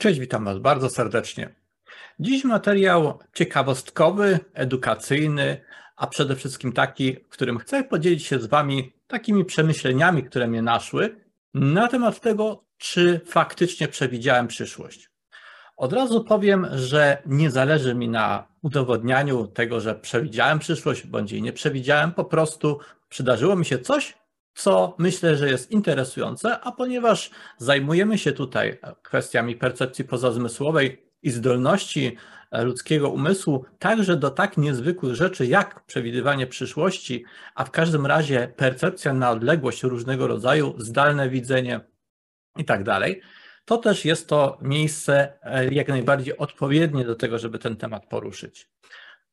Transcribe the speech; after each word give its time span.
Cześć, 0.00 0.20
witam 0.20 0.44
Was 0.44 0.58
bardzo 0.58 0.90
serdecznie. 0.90 1.54
Dziś 2.20 2.44
materiał 2.44 3.18
ciekawostkowy, 3.34 4.38
edukacyjny, 4.54 5.64
a 5.96 6.06
przede 6.06 6.36
wszystkim 6.36 6.72
taki, 6.72 7.16
w 7.16 7.28
którym 7.28 7.58
chcę 7.58 7.84
podzielić 7.84 8.26
się 8.26 8.38
z 8.38 8.46
Wami 8.46 8.92
takimi 9.06 9.44
przemyśleniami, 9.44 10.24
które 10.24 10.48
mnie 10.48 10.62
naszły 10.62 11.16
na 11.54 11.88
temat 11.88 12.20
tego, 12.20 12.64
czy 12.78 13.20
faktycznie 13.26 13.88
przewidziałem 13.88 14.46
przyszłość. 14.46 15.10
Od 15.76 15.92
razu 15.92 16.24
powiem, 16.24 16.66
że 16.72 17.22
nie 17.26 17.50
zależy 17.50 17.94
mi 17.94 18.08
na 18.08 18.48
udowodnianiu 18.62 19.46
tego, 19.46 19.80
że 19.80 19.94
przewidziałem 19.94 20.58
przyszłość 20.58 21.06
bądź 21.06 21.32
jej 21.32 21.42
nie 21.42 21.52
przewidziałem, 21.52 22.12
po 22.12 22.24
prostu 22.24 22.78
przydarzyło 23.08 23.56
mi 23.56 23.64
się 23.64 23.78
coś, 23.78 24.19
co 24.54 24.94
myślę, 24.98 25.36
że 25.36 25.48
jest 25.48 25.70
interesujące, 25.70 26.60
a 26.60 26.72
ponieważ 26.72 27.30
zajmujemy 27.58 28.18
się 28.18 28.32
tutaj 28.32 28.78
kwestiami 29.02 29.56
percepcji 29.56 30.04
pozazmysłowej 30.04 31.06
i 31.22 31.30
zdolności 31.30 32.16
ludzkiego 32.52 33.10
umysłu, 33.10 33.64
także 33.78 34.16
do 34.16 34.30
tak 34.30 34.56
niezwykłych 34.56 35.14
rzeczy 35.14 35.46
jak 35.46 35.84
przewidywanie 35.86 36.46
przyszłości, 36.46 37.24
a 37.54 37.64
w 37.64 37.70
każdym 37.70 38.06
razie 38.06 38.52
percepcja 38.56 39.14
na 39.14 39.30
odległość 39.30 39.82
różnego 39.82 40.26
rodzaju, 40.26 40.74
zdalne 40.78 41.28
widzenie 41.28 41.80
i 42.56 42.64
tak 42.64 42.84
to 43.64 43.76
też 43.78 44.04
jest 44.04 44.28
to 44.28 44.58
miejsce 44.62 45.38
jak 45.70 45.88
najbardziej 45.88 46.36
odpowiednie 46.38 47.04
do 47.04 47.14
tego, 47.14 47.38
żeby 47.38 47.58
ten 47.58 47.76
temat 47.76 48.06
poruszyć. 48.06 48.68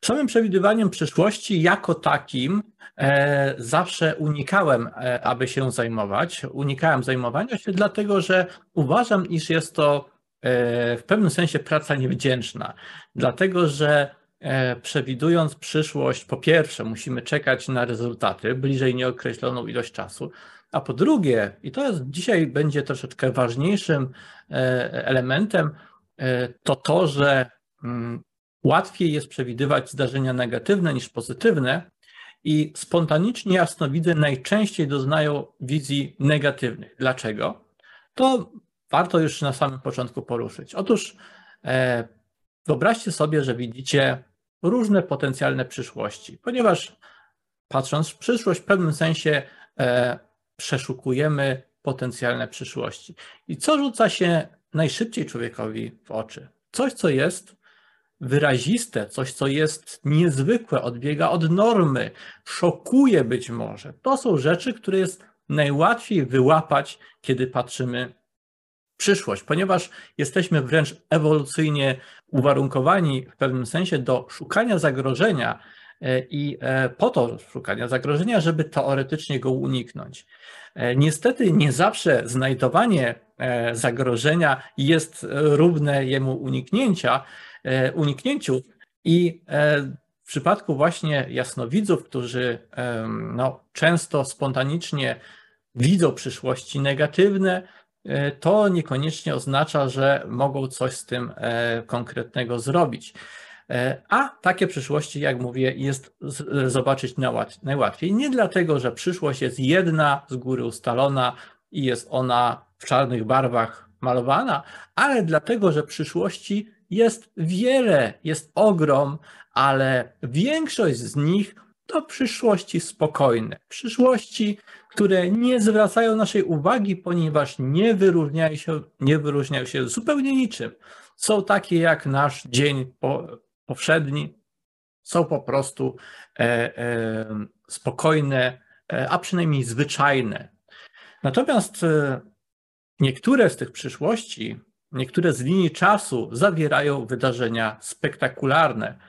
Samym 0.05 0.27
przewidywaniem 0.27 0.89
przyszłości 0.89 1.61
jako 1.61 1.95
takim 1.95 2.63
e, 2.97 3.55
zawsze 3.57 4.15
unikałem, 4.15 4.87
e, 4.87 5.21
aby 5.23 5.47
się 5.47 5.71
zajmować. 5.71 6.45
Unikałem 6.51 7.03
zajmowania 7.03 7.57
się, 7.57 7.71
dlatego 7.71 8.21
że 8.21 8.45
uważam, 8.73 9.25
iż 9.25 9.49
jest 9.49 9.75
to 9.75 10.09
e, 10.41 10.97
w 10.97 11.03
pewnym 11.03 11.29
sensie 11.29 11.59
praca 11.59 11.95
niewdzięczna, 11.95 12.73
dlatego 13.15 13.67
że 13.67 14.15
e, 14.39 14.75
przewidując 14.75 15.55
przyszłość, 15.55 16.25
po 16.25 16.37
pierwsze 16.37 16.83
musimy 16.83 17.21
czekać 17.21 17.67
na 17.67 17.85
rezultaty 17.85 18.55
bliżej 18.55 18.95
nieokreśloną 18.95 19.67
ilość 19.67 19.91
czasu, 19.91 20.31
a 20.71 20.81
po 20.81 20.93
drugie, 20.93 21.51
i 21.63 21.71
to 21.71 21.87
jest 21.87 22.01
dzisiaj 22.05 22.47
będzie 22.47 22.83
troszeczkę 22.83 23.31
ważniejszym 23.31 24.11
e, 24.51 25.05
elementem, 25.05 25.75
e, 26.17 26.47
to 26.63 26.75
to, 26.75 27.07
że 27.07 27.49
mm, 27.83 28.23
Łatwiej 28.63 29.13
jest 29.13 29.27
przewidywać 29.27 29.91
zdarzenia 29.91 30.33
negatywne 30.33 30.93
niż 30.93 31.09
pozytywne 31.09 31.91
i 32.43 32.73
spontanicznie 32.75 33.55
jasnowidze 33.55 34.15
najczęściej 34.15 34.87
doznają 34.87 35.45
wizji 35.61 36.15
negatywnych. 36.19 36.95
Dlaczego? 36.99 37.65
To 38.13 38.51
warto 38.91 39.19
już 39.19 39.41
na 39.41 39.53
samym 39.53 39.79
początku 39.79 40.21
poruszyć. 40.21 40.75
Otóż 40.75 41.17
e, 41.65 42.07
wyobraźcie 42.65 43.11
sobie, 43.11 43.43
że 43.43 43.55
widzicie 43.55 44.23
różne 44.61 45.03
potencjalne 45.03 45.65
przyszłości, 45.65 46.37
ponieważ 46.37 46.97
patrząc 47.67 48.09
w 48.09 48.17
przyszłość, 48.17 48.61
w 48.61 48.63
pewnym 48.65 48.93
sensie 48.93 49.41
e, 49.79 50.19
przeszukujemy 50.55 51.63
potencjalne 51.81 52.47
przyszłości. 52.47 53.15
I 53.47 53.57
co 53.57 53.77
rzuca 53.77 54.09
się 54.09 54.47
najszybciej 54.73 55.25
człowiekowi 55.25 55.91
w 56.03 56.11
oczy? 56.11 56.47
Coś, 56.71 56.93
co 56.93 57.09
jest 57.09 57.56
wyraziste, 58.21 59.07
coś, 59.07 59.33
co 59.33 59.47
jest 59.47 60.01
niezwykłe, 60.05 60.81
odbiega 60.81 61.29
od 61.29 61.51
normy, 61.51 62.11
szokuje 62.45 63.23
być 63.23 63.49
może. 63.49 63.93
To 64.01 64.17
są 64.17 64.37
rzeczy, 64.37 64.73
które 64.73 64.97
jest 64.97 65.25
najłatwiej 65.49 66.25
wyłapać, 66.25 66.99
kiedy 67.21 67.47
patrzymy 67.47 68.13
w 68.93 68.97
przyszłość, 68.97 69.43
ponieważ 69.43 69.89
jesteśmy 70.17 70.61
wręcz 70.61 70.95
ewolucyjnie 71.09 71.95
uwarunkowani 72.31 73.25
w 73.25 73.35
pewnym 73.35 73.65
sensie 73.65 73.99
do 73.99 74.27
szukania 74.29 74.77
zagrożenia 74.77 75.59
e, 76.01 76.19
i 76.19 76.57
e, 76.59 76.89
po 76.89 77.09
to 77.09 77.37
szukania 77.39 77.87
zagrożenia, 77.87 78.39
żeby 78.39 78.63
teoretycznie 78.63 79.39
go 79.39 79.51
uniknąć. 79.51 80.25
E, 80.75 80.95
niestety 80.95 81.51
nie 81.51 81.71
zawsze 81.71 82.21
znajdowanie 82.25 83.27
zagrożenia 83.71 84.61
jest 84.77 85.27
równe 85.29 86.05
jemu 86.05 86.35
uniknięcia, 86.35 87.23
uniknięciu. 87.95 88.61
I 89.03 89.41
e, 89.47 89.81
w 90.23 90.27
przypadku 90.27 90.75
właśnie 90.75 91.27
jasnowidzów, 91.29 92.03
którzy 92.03 92.59
no, 93.33 93.63
często 93.73 94.25
spontanicznie 94.25 95.19
widzą 95.75 96.11
przyszłości 96.11 96.79
negatywne, 96.79 97.67
e, 98.05 98.31
to 98.31 98.67
niekoniecznie 98.67 99.35
oznacza, 99.35 99.89
że 99.89 100.25
mogą 100.27 100.67
coś 100.67 100.93
z 100.93 101.05
tym 101.05 101.31
konkretnego 101.85 102.59
zrobić. 102.59 103.13
A 104.09 104.29
takie 104.41 104.67
przyszłości, 104.67 105.19
jak 105.19 105.41
mówię, 105.41 105.73
jest 105.75 106.15
zobaczyć 106.67 107.15
najłatwiej. 107.63 108.13
Nie 108.13 108.29
dlatego, 108.29 108.79
że 108.79 108.91
przyszłość 108.91 109.41
jest 109.41 109.59
jedna, 109.59 110.25
z 110.29 110.35
góry 110.35 110.65
ustalona 110.65 111.35
i 111.71 111.83
jest 111.83 112.07
ona 112.09 112.65
w 112.77 112.85
czarnych 112.85 113.23
barwach 113.23 113.89
malowana, 114.01 114.63
ale 114.95 115.23
dlatego, 115.23 115.71
że 115.71 115.83
przyszłości 115.83 116.71
jest 116.89 117.31
wiele, 117.37 118.13
jest 118.23 118.51
ogrom, 118.55 119.17
ale 119.51 120.13
większość 120.23 120.97
z 120.97 121.15
nich 121.15 121.55
to 121.85 122.01
przyszłości 122.01 122.79
spokojne. 122.79 123.59
Przyszłości, 123.67 124.57
które 124.89 125.31
nie 125.31 125.61
zwracają 125.61 126.15
naszej 126.15 126.43
uwagi, 126.43 126.95
ponieważ 126.95 127.55
nie 127.59 127.93
wyróżniają 127.93 128.55
się, 128.55 128.81
nie 128.99 129.19
wyróżniają 129.19 129.65
się 129.65 129.89
zupełnie 129.89 130.35
niczym. 130.35 130.71
Są 131.15 131.43
takie 131.43 131.79
jak 131.79 132.05
nasz 132.05 132.43
dzień 132.43 132.93
powszedni, 133.65 134.39
są 135.03 135.25
po 135.25 135.39
prostu 135.39 135.95
e, 136.39 136.77
e, 136.77 137.47
spokojne, 137.69 138.61
e, 138.93 139.09
a 139.09 139.19
przynajmniej 139.19 139.63
zwyczajne. 139.63 140.49
Natomiast 141.23 141.83
e, 141.83 142.21
niektóre 142.99 143.49
z 143.49 143.57
tych 143.57 143.71
przyszłości 143.71 144.59
Niektóre 144.91 145.33
z 145.33 145.41
linii 145.41 145.71
czasu 145.71 146.29
zawierają 146.31 147.05
wydarzenia 147.05 147.77
spektakularne. 147.81 148.99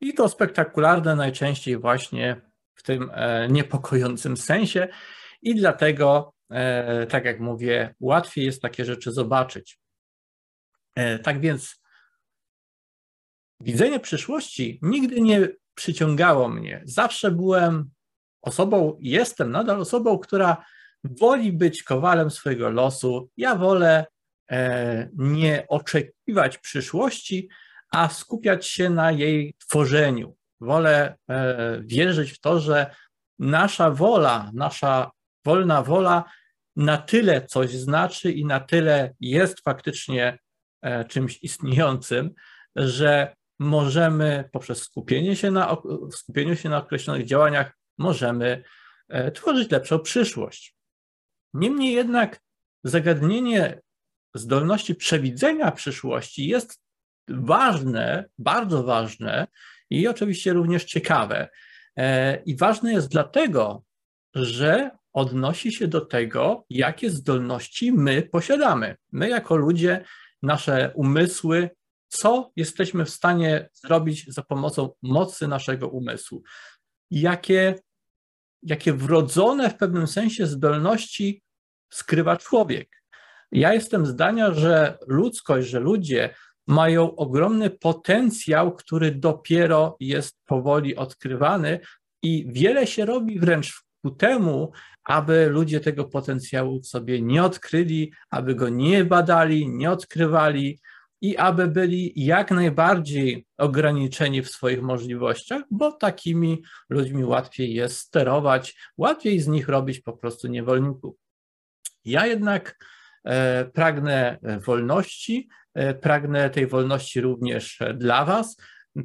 I 0.00 0.14
to 0.14 0.28
spektakularne 0.28 1.16
najczęściej 1.16 1.78
właśnie 1.78 2.40
w 2.74 2.82
tym 2.82 3.10
e, 3.12 3.48
niepokojącym 3.48 4.36
sensie, 4.36 4.88
i 5.42 5.54
dlatego, 5.54 6.34
e, 6.50 7.06
tak 7.06 7.24
jak 7.24 7.40
mówię, 7.40 7.94
łatwiej 8.00 8.44
jest 8.44 8.62
takie 8.62 8.84
rzeczy 8.84 9.12
zobaczyć. 9.12 9.78
E, 10.96 11.18
tak 11.18 11.40
więc 11.40 11.82
widzenie 13.60 14.00
przyszłości 14.00 14.78
nigdy 14.82 15.20
nie 15.20 15.48
przyciągało 15.74 16.48
mnie. 16.48 16.82
Zawsze 16.84 17.30
byłem 17.30 17.90
osobą, 18.42 18.98
jestem 19.00 19.50
nadal 19.50 19.80
osobą, 19.80 20.18
która 20.18 20.64
woli 21.04 21.52
być 21.52 21.82
kowalem 21.82 22.30
swojego 22.30 22.70
losu. 22.70 23.30
Ja 23.36 23.56
wolę 23.56 24.06
nie 25.16 25.64
oczekiwać 25.68 26.58
przyszłości, 26.58 27.48
a 27.90 28.08
skupiać 28.08 28.66
się 28.66 28.90
na 28.90 29.12
jej 29.12 29.54
tworzeniu. 29.58 30.36
Wolę 30.60 31.16
e, 31.28 31.80
wierzyć 31.80 32.32
w 32.32 32.40
to, 32.40 32.60
że 32.60 32.94
nasza 33.38 33.90
wola, 33.90 34.50
nasza 34.54 35.10
wolna 35.44 35.82
wola 35.82 36.24
na 36.76 36.98
tyle 36.98 37.46
coś 37.46 37.70
znaczy 37.70 38.32
i 38.32 38.44
na 38.44 38.60
tyle 38.60 39.14
jest 39.20 39.60
faktycznie 39.60 40.38
e, 40.82 41.04
czymś 41.04 41.38
istniejącym, 41.42 42.30
że 42.76 43.36
możemy 43.58 44.48
poprzez 44.52 44.82
skupienie 44.82 45.36
się 45.36 45.50
na, 45.50 45.76
skupieniu 46.12 46.56
się 46.56 46.68
na 46.68 46.78
określonych 46.78 47.26
działaniach, 47.26 47.72
możemy 47.98 48.62
tworzyć 49.34 49.70
lepszą 49.70 49.98
przyszłość. 49.98 50.76
Niemniej 51.54 51.92
jednak 51.92 52.40
zagadnienie 52.84 53.80
zdolności 54.34 54.94
przewidzenia 54.94 55.70
przyszłości 55.70 56.46
jest 56.46 56.80
ważne, 57.28 58.24
bardzo 58.38 58.82
ważne 58.82 59.46
i 59.90 60.08
oczywiście 60.08 60.52
również 60.52 60.84
ciekawe. 60.84 61.48
E, 61.96 62.36
I 62.42 62.56
ważne 62.56 62.92
jest 62.92 63.08
dlatego, 63.08 63.84
że 64.34 64.90
odnosi 65.12 65.72
się 65.72 65.88
do 65.88 66.00
tego, 66.00 66.66
jakie 66.70 67.10
zdolności 67.10 67.92
my 67.92 68.22
posiadamy. 68.22 68.96
My, 69.12 69.28
jako 69.28 69.56
ludzie, 69.56 70.04
nasze 70.42 70.92
umysły, 70.94 71.70
co 72.08 72.52
jesteśmy 72.56 73.04
w 73.04 73.10
stanie 73.10 73.68
zrobić 73.72 74.32
za 74.32 74.42
pomocą 74.42 74.90
mocy 75.02 75.48
naszego 75.48 75.88
umysłu. 75.88 76.42
Jakie, 77.10 77.74
jakie 78.62 78.92
wrodzone 78.92 79.70
w 79.70 79.76
pewnym 79.76 80.06
sensie 80.06 80.46
zdolności 80.46 81.42
skrywa 81.92 82.36
człowiek. 82.36 83.03
Ja 83.54 83.74
jestem 83.74 84.06
zdania, 84.06 84.54
że 84.54 84.98
ludzkość, 85.06 85.68
że 85.68 85.80
ludzie 85.80 86.34
mają 86.66 87.16
ogromny 87.16 87.70
potencjał, 87.70 88.74
który 88.74 89.10
dopiero 89.10 89.96
jest 90.00 90.38
powoli 90.44 90.96
odkrywany 90.96 91.80
i 92.22 92.46
wiele 92.48 92.86
się 92.86 93.04
robi 93.04 93.40
wręcz 93.40 93.82
ku 94.02 94.10
temu, 94.10 94.72
aby 95.04 95.48
ludzie 95.48 95.80
tego 95.80 96.04
potencjału 96.04 96.82
sobie 96.82 97.22
nie 97.22 97.44
odkryli, 97.44 98.12
aby 98.30 98.54
go 98.54 98.68
nie 98.68 99.04
badali, 99.04 99.68
nie 99.68 99.90
odkrywali, 99.90 100.80
i 101.20 101.36
aby 101.36 101.68
byli 101.68 102.12
jak 102.16 102.50
najbardziej 102.50 103.46
ograniczeni 103.58 104.42
w 104.42 104.50
swoich 104.50 104.82
możliwościach, 104.82 105.62
bo 105.70 105.92
takimi 105.92 106.62
ludźmi 106.90 107.24
łatwiej 107.24 107.74
jest 107.74 107.98
sterować, 107.98 108.76
łatwiej 108.98 109.40
z 109.40 109.48
nich 109.48 109.68
robić 109.68 110.00
po 110.00 110.12
prostu 110.12 110.48
niewolników. 110.48 111.16
Ja 112.04 112.26
jednak 112.26 112.76
pragnę 113.72 114.38
wolności, 114.42 115.48
e, 115.74 115.94
pragnę 115.94 116.50
tej 116.50 116.66
wolności 116.66 117.20
również 117.20 117.78
dla 117.94 118.24
Was, 118.24 118.56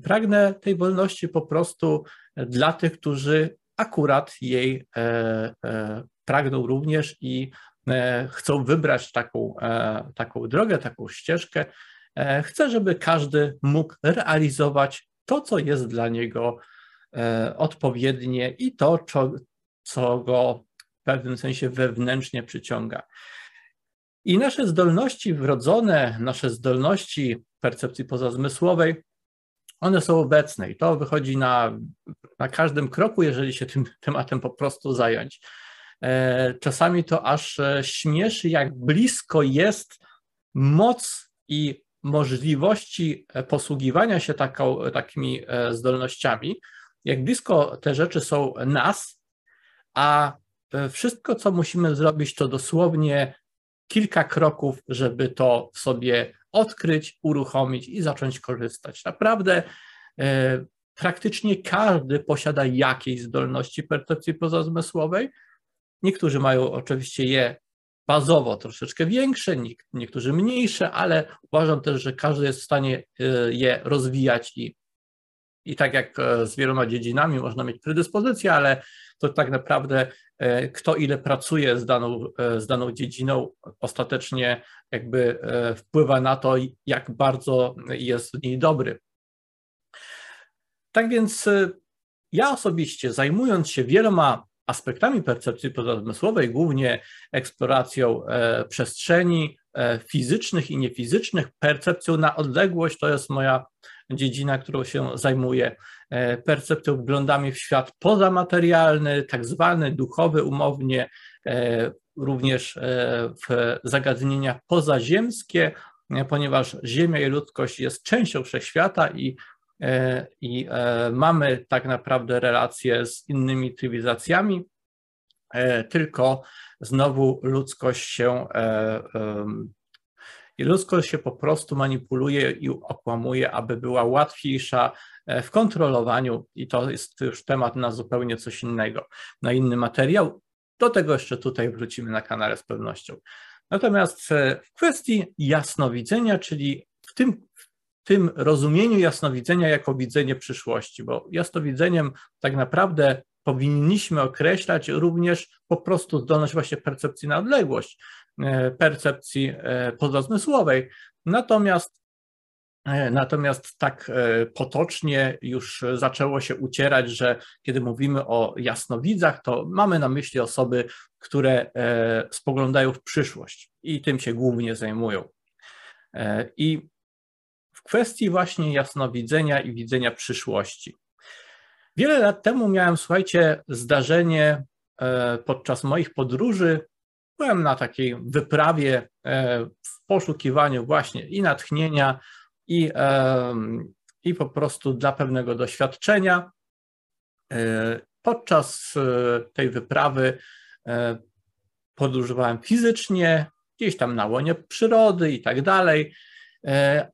pragnę 0.03 0.53
tej 0.53 0.75
wolności 0.75 1.27
po 1.27 1.41
prostu 1.41 2.03
dla 2.35 2.73
tych, 2.73 2.99
którzy 2.99 3.57
akurat 3.77 4.35
jej 4.41 4.87
e, 4.97 6.03
pragną 6.25 6.67
również 6.67 7.15
i 7.21 7.51
chcą 8.29 8.63
wybrać 8.63 9.11
taką, 9.11 9.55
taką 10.15 10.47
drogę, 10.47 10.77
taką 10.77 11.07
ścieżkę. 11.07 11.65
Chcę, 12.43 12.69
żeby 12.69 12.95
każdy 12.95 13.57
mógł 13.63 13.95
realizować 14.03 15.09
to, 15.25 15.41
co 15.41 15.59
jest 15.59 15.87
dla 15.87 16.07
niego 16.07 16.57
odpowiednie 17.57 18.49
i 18.49 18.75
to, 18.75 19.05
co 19.83 20.19
go 20.19 20.63
pewnym 21.03 21.37
sensie 21.37 21.69
wewnętrznie 21.69 22.43
przyciąga. 22.43 23.03
I 24.25 24.37
nasze 24.37 24.67
zdolności 24.67 25.33
wrodzone, 25.33 26.17
nasze 26.19 26.49
zdolności 26.49 27.37
percepcji 27.59 28.05
pozazmysłowej, 28.05 29.03
one 29.79 30.01
są 30.01 30.19
obecne 30.19 30.71
i 30.71 30.75
to 30.77 30.97
wychodzi 30.97 31.37
na, 31.37 31.79
na 32.39 32.47
każdym 32.47 32.89
kroku, 32.89 33.23
jeżeli 33.23 33.53
się 33.53 33.65
tym 33.65 33.83
tematem 33.99 34.39
po 34.39 34.49
prostu 34.49 34.93
zająć. 34.93 35.41
E, 36.03 36.53
czasami 36.53 37.03
to 37.03 37.25
aż 37.25 37.59
e, 37.59 37.83
śmieszy, 37.83 38.49
jak 38.49 38.75
blisko 38.75 39.41
jest 39.41 39.99
moc 40.53 41.29
i 41.47 41.83
możliwości 42.03 43.25
e, 43.33 43.43
posługiwania 43.43 44.19
się 44.19 44.33
taką, 44.33 44.91
takimi 44.93 45.41
zdolnościami, 45.71 46.59
jak 47.05 47.23
blisko 47.23 47.77
te 47.77 47.95
rzeczy 47.95 48.21
są 48.21 48.53
nas, 48.65 49.21
a 49.93 50.33
wszystko, 50.91 51.35
co 51.35 51.51
musimy 51.51 51.95
zrobić, 51.95 52.35
to 52.35 52.47
dosłownie 52.47 53.38
kilka 53.91 54.23
kroków, 54.23 54.79
żeby 54.87 55.29
to 55.29 55.71
sobie 55.73 56.33
odkryć, 56.51 57.19
uruchomić 57.21 57.89
i 57.89 58.01
zacząć 58.01 58.39
korzystać. 58.39 59.05
Naprawdę 59.05 59.63
e, 60.19 60.65
praktycznie 60.95 61.61
każdy 61.63 62.19
posiada 62.19 62.65
jakieś 62.65 63.21
zdolności 63.21 63.83
percepcji 63.83 64.33
pozazmysłowej. 64.33 65.29
Niektórzy 66.03 66.39
mają 66.39 66.71
oczywiście 66.71 67.25
je 67.25 67.55
bazowo 68.07 68.57
troszeczkę 68.57 69.05
większe, 69.05 69.55
niektórzy 69.93 70.33
mniejsze, 70.33 70.91
ale 70.91 71.35
uważam 71.51 71.81
też, 71.81 72.01
że 72.01 72.13
każdy 72.13 72.45
jest 72.45 72.59
w 72.59 72.63
stanie 72.63 73.03
e, 73.19 73.23
je 73.53 73.81
rozwijać 73.83 74.57
i, 74.57 74.75
i 75.65 75.75
tak 75.75 75.93
jak 75.93 76.15
z 76.43 76.55
wieloma 76.55 76.85
dziedzinami 76.85 77.39
można 77.39 77.63
mieć 77.63 77.79
predyspozycję, 77.81 78.53
ale 78.53 78.83
to 79.17 79.29
tak 79.29 79.51
naprawdę 79.51 80.01
e, 80.01 80.11
kto 80.73 80.95
ile 80.95 81.17
pracuje 81.17 81.77
z 81.77 81.85
daną, 81.85 82.27
e, 82.37 82.61
z 82.61 82.67
daną 82.67 82.91
dziedziną, 82.91 83.49
ostatecznie 83.79 84.63
jakby 84.91 85.41
e, 85.41 85.75
wpływa 85.75 86.21
na 86.21 86.35
to, 86.35 86.55
jak 86.85 87.11
bardzo 87.11 87.75
jest 87.89 88.37
w 88.37 88.43
niej 88.43 88.57
dobry. 88.57 88.99
Tak 90.91 91.09
więc 91.09 91.49
ja 92.31 92.51
osobiście, 92.51 93.13
zajmując 93.13 93.69
się 93.69 93.83
wieloma 93.83 94.43
aspektami 94.67 95.23
percepcji 95.23 95.71
pozazmysłowej, 95.71 96.49
głównie 96.49 97.01
eksploracją 97.31 98.21
przestrzeni 98.69 99.57
fizycznych 100.07 100.71
i 100.71 100.77
niefizycznych, 100.77 101.47
percepcją 101.59 102.17
na 102.17 102.35
odległość 102.35 102.97
to 102.97 103.09
jest 103.09 103.29
moja 103.29 103.65
dziedzina, 104.11 104.57
którą 104.57 104.83
się 104.83 105.11
zajmuję, 105.13 105.75
e, 106.09 106.37
percepcją 106.37 106.97
wglądami 106.97 107.51
w 107.51 107.57
świat 107.59 107.91
pozamaterialny, 107.99 109.23
tak 109.23 109.45
zwany 109.45 109.91
duchowy 109.91 110.43
umownie, 110.43 111.09
e, 111.45 111.91
również 112.17 112.77
e, 112.77 112.81
w 113.47 113.77
zagadnienia 113.83 114.59
pozaziemskie, 114.67 115.71
ponieważ 116.29 116.77
Ziemia 116.85 117.19
i 117.19 117.25
ludzkość 117.25 117.79
jest 117.79 118.03
częścią 118.03 118.43
wszechświata 118.43 119.09
i, 119.09 119.35
i 120.41 120.67
mamy 121.11 121.65
tak 121.67 121.85
naprawdę 121.85 122.39
relacje 122.39 123.05
z 123.05 123.29
innymi 123.29 123.75
cywilizacjami, 123.75 124.65
tylko 125.89 126.41
znowu 126.81 127.39
ludzkość 127.43 128.09
się 128.09 128.47
i 130.59 130.63
ludzkość 130.63 131.09
się 131.09 131.17
po 131.17 131.31
prostu 131.31 131.75
manipuluje 131.75 132.51
i 132.51 132.69
okłamuje, 132.69 133.51
aby 133.51 133.77
była 133.77 134.03
łatwiejsza 134.03 134.91
e, 135.25 135.41
w 135.41 135.51
kontrolowaniu 135.51 136.45
i 136.55 136.67
to 136.67 136.91
jest 136.91 137.21
już 137.21 137.45
temat 137.45 137.75
na 137.75 137.91
zupełnie 137.91 138.37
coś 138.37 138.63
innego, 138.63 139.07
na 139.41 139.53
inny 139.53 139.77
materiał. 139.77 140.41
Do 140.79 140.89
tego 140.89 141.13
jeszcze 141.13 141.37
tutaj 141.37 141.69
wrócimy 141.69 142.11
na 142.11 142.21
kanale 142.21 142.57
z 142.57 142.63
pewnością. 142.63 143.15
Natomiast 143.71 144.31
e, 144.31 144.61
w 144.63 144.73
kwestii 144.73 145.25
jasnowidzenia, 145.37 146.39
czyli 146.39 146.87
w 147.07 147.13
tym, 147.13 147.47
w 147.55 147.67
tym 148.03 148.31
rozumieniu 148.35 148.99
jasnowidzenia 148.99 149.67
jako 149.67 149.95
widzenie 149.95 150.35
przyszłości, 150.35 151.03
bo 151.03 151.27
jasnowidzeniem 151.31 152.11
tak 152.39 152.55
naprawdę 152.55 153.21
powinniśmy 153.43 154.21
określać 154.21 154.87
również 154.87 155.61
po 155.67 155.77
prostu 155.77 156.19
zdolność 156.19 156.53
właśnie 156.53 156.77
percepcji 156.77 157.27
na 157.27 157.37
odległość, 157.37 158.03
percepcji 158.77 159.53
e, 159.57 159.91
pozazmysłowej. 159.91 160.89
Natomiast 161.25 162.01
e, 162.85 163.11
Natomiast 163.11 163.77
tak 163.77 164.11
potocznie 164.55 165.37
już 165.41 165.85
zaczęło 165.93 166.41
się 166.41 166.55
ucierać, 166.55 167.09
że 167.09 167.39
kiedy 167.61 167.81
mówimy 167.81 168.25
o 168.27 168.53
jasnowidzach, 168.57 169.41
to 169.43 169.65
mamy 169.69 169.99
na 169.99 170.09
myśli 170.09 170.39
osoby, 170.39 170.85
które 171.19 171.71
spoglądają 172.31 172.93
w 172.93 173.03
przyszłość 173.03 173.71
i 173.83 174.01
tym 174.01 174.19
się 174.19 174.33
głównie 174.33 174.75
zajmują. 174.75 175.29
I 176.57 176.87
w 177.73 177.83
kwestii 177.83 178.29
właśnie 178.29 178.73
jasnowidzenia 178.73 179.61
i 179.61 179.73
widzenia 179.73 180.11
przyszłości. 180.11 180.95
Wiele 181.97 182.19
lat 182.19 182.43
temu 182.43 182.67
miałem, 182.67 182.97
słuchajcie, 182.97 183.63
zdarzenie 183.67 184.63
podczas 185.45 185.83
moich 185.83 186.13
podróży 186.13 186.88
byłem 187.39 187.63
na 187.63 187.75
takiej 187.75 188.15
wyprawie 188.21 189.09
e, 189.25 189.65
w 189.65 190.05
poszukiwaniu 190.05 190.85
właśnie 190.85 191.27
i 191.27 191.41
natchnienia, 191.41 192.19
i, 192.67 192.91
i 194.23 194.33
po 194.33 194.49
prostu 194.49 194.93
dla 194.93 195.11
pewnego 195.11 195.55
doświadczenia. 195.55 196.51
E, 197.53 197.99
podczas 198.21 198.93
e, 198.97 199.41
tej 199.53 199.69
wyprawy 199.69 200.37
podróżowałem 201.95 202.61
fizycznie, 202.61 203.45
gdzieś 203.79 203.97
tam 203.97 204.15
na 204.15 204.25
łonie 204.25 204.55
przyrody 204.55 205.31
i 205.31 205.41
tak 205.41 205.61
dalej, 205.61 206.13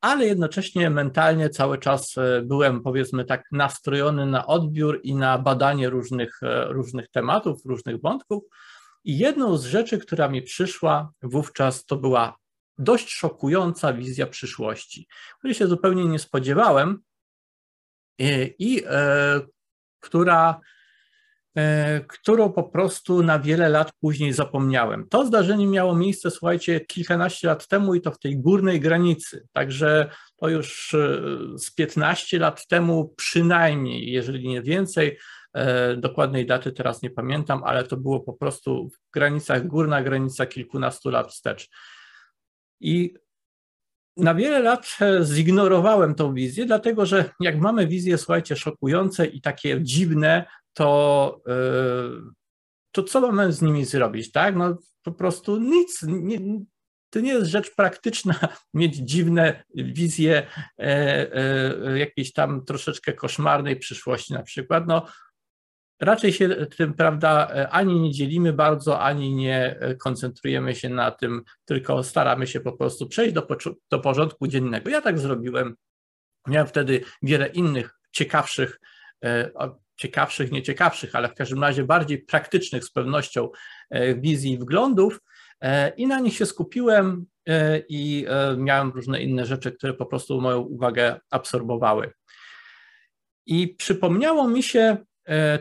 ale 0.01 0.25
jednocześnie 0.25 0.89
mentalnie 0.89 1.50
cały 1.50 1.77
czas 1.77 2.15
byłem, 2.43 2.81
powiedzmy 2.83 3.25
tak, 3.25 3.43
nastrojony 3.51 4.25
na 4.25 4.47
odbiór 4.47 5.00
i 5.03 5.15
na 5.15 5.38
badanie 5.38 5.89
różnych, 5.89 6.39
różnych 6.67 7.09
tematów, 7.09 7.65
różnych 7.65 8.01
wątków. 8.01 8.43
I 9.05 9.17
jedną 9.17 9.57
z 9.57 9.65
rzeczy, 9.65 9.97
która 9.97 10.27
mi 10.27 10.41
przyszła 10.41 11.12
wówczas, 11.21 11.85
to 11.85 11.95
była 11.95 12.38
dość 12.77 13.09
szokująca 13.09 13.93
wizja 13.93 14.27
przyszłości, 14.27 15.07
której 15.38 15.55
się 15.55 15.67
zupełnie 15.67 16.05
nie 16.05 16.19
spodziewałem 16.19 17.00
i, 18.19 18.55
i 18.59 18.83
e, 18.85 19.41
która, 20.00 20.59
e, 21.57 22.01
którą 22.07 22.51
po 22.51 22.63
prostu 22.63 23.24
na 23.24 23.39
wiele 23.39 23.69
lat 23.69 23.91
później 24.01 24.33
zapomniałem. 24.33 25.07
To 25.09 25.25
zdarzenie 25.25 25.67
miało 25.67 25.95
miejsce, 25.95 26.31
słuchajcie, 26.31 26.79
kilkanaście 26.79 27.47
lat 27.47 27.67
temu 27.67 27.95
i 27.95 28.01
to 28.01 28.12
w 28.12 28.19
tej 28.19 28.38
górnej 28.38 28.79
granicy, 28.79 29.47
także 29.53 30.09
to 30.35 30.50
już 30.50 30.93
e, 30.93 31.19
z 31.57 31.71
15 31.71 32.39
lat 32.39 32.67
temu 32.67 33.13
przynajmniej, 33.17 34.12
jeżeli 34.12 34.47
nie 34.47 34.62
więcej, 34.62 35.17
E, 35.44 35.44
dokładnej 35.97 36.45
daty 36.45 36.71
teraz 36.71 37.01
nie 37.01 37.09
pamiętam, 37.09 37.63
ale 37.63 37.83
to 37.83 37.97
było 37.97 38.19
po 38.19 38.33
prostu 38.33 38.89
w 38.89 39.12
granicach, 39.13 39.67
górna 39.67 40.03
granica 40.03 40.45
kilkunastu 40.45 41.09
lat 41.09 41.31
wstecz. 41.31 41.69
I 42.81 43.13
na 44.17 44.35
wiele 44.35 44.59
lat 44.59 44.97
e, 45.01 45.24
zignorowałem 45.24 46.15
tą 46.15 46.33
wizję, 46.33 46.65
dlatego 46.65 47.05
że 47.05 47.29
jak 47.39 47.59
mamy 47.59 47.88
wizje, 47.88 48.17
słuchajcie, 48.17 48.55
szokujące 48.55 49.25
i 49.25 49.41
takie 49.41 49.81
dziwne, 49.81 50.45
to, 50.74 51.41
e, 51.47 51.53
to 52.91 53.03
co 53.03 53.21
mamy 53.21 53.51
z 53.51 53.62
nimi 53.62 53.85
zrobić, 53.85 54.31
tak? 54.31 54.55
No 54.55 54.77
po 55.03 55.12
prostu 55.12 55.59
nic. 55.59 56.03
Nie, 56.07 56.39
to 57.09 57.19
nie 57.19 57.33
jest 57.33 57.47
rzecz 57.47 57.75
praktyczna 57.75 58.35
mieć 58.74 58.95
dziwne 58.95 59.63
wizje 59.75 60.47
e, 60.79 60.85
e, 61.33 62.00
jakiejś 62.00 62.33
tam 62.33 62.65
troszeczkę 62.65 63.13
koszmarnej 63.13 63.75
przyszłości 63.75 64.33
na 64.33 64.43
przykład. 64.43 64.88
No, 64.88 65.05
raczej 65.99 66.33
się 66.33 66.49
tym, 66.77 66.93
prawda, 66.93 67.47
ani 67.71 67.99
nie 67.99 68.11
dzielimy 68.11 68.53
bardzo, 68.53 69.01
ani 69.01 69.35
nie 69.35 69.79
koncentrujemy 69.99 70.75
się 70.75 70.89
na 70.89 71.11
tym, 71.11 71.41
tylko 71.65 72.03
staramy 72.03 72.47
się 72.47 72.59
po 72.59 72.71
prostu 72.71 73.07
przejść 73.07 73.33
do, 73.33 73.47
do 73.91 73.99
porządku 73.99 74.47
dziennego. 74.47 74.89
Ja 74.89 75.01
tak 75.01 75.19
zrobiłem. 75.19 75.75
Miałem 76.47 76.67
wtedy 76.67 77.01
wiele 77.21 77.47
innych 77.47 77.99
ciekawszych, 78.11 78.79
ciekawszych, 79.95 80.51
nieciekawszych, 80.51 81.15
ale 81.15 81.29
w 81.29 81.33
każdym 81.33 81.61
razie 81.61 81.83
bardziej 81.83 82.19
praktycznych 82.19 82.83
z 82.83 82.91
pewnością 82.91 83.49
wizji 84.15 84.51
i 84.51 84.57
wglądów 84.57 85.19
i 85.97 86.07
na 86.07 86.19
nich 86.19 86.33
się 86.33 86.45
skupiłem 86.45 87.25
i 87.89 88.25
miałem 88.57 88.91
różne 88.91 89.21
inne 89.23 89.45
rzeczy, 89.45 89.71
które 89.71 89.93
po 89.93 90.05
prostu 90.05 90.41
moją 90.41 90.59
uwagę 90.59 91.19
absorbowały. 91.31 92.13
I 93.45 93.67
przypomniało 93.67 94.47
mi 94.47 94.63
się 94.63 94.79
e, 94.79 95.05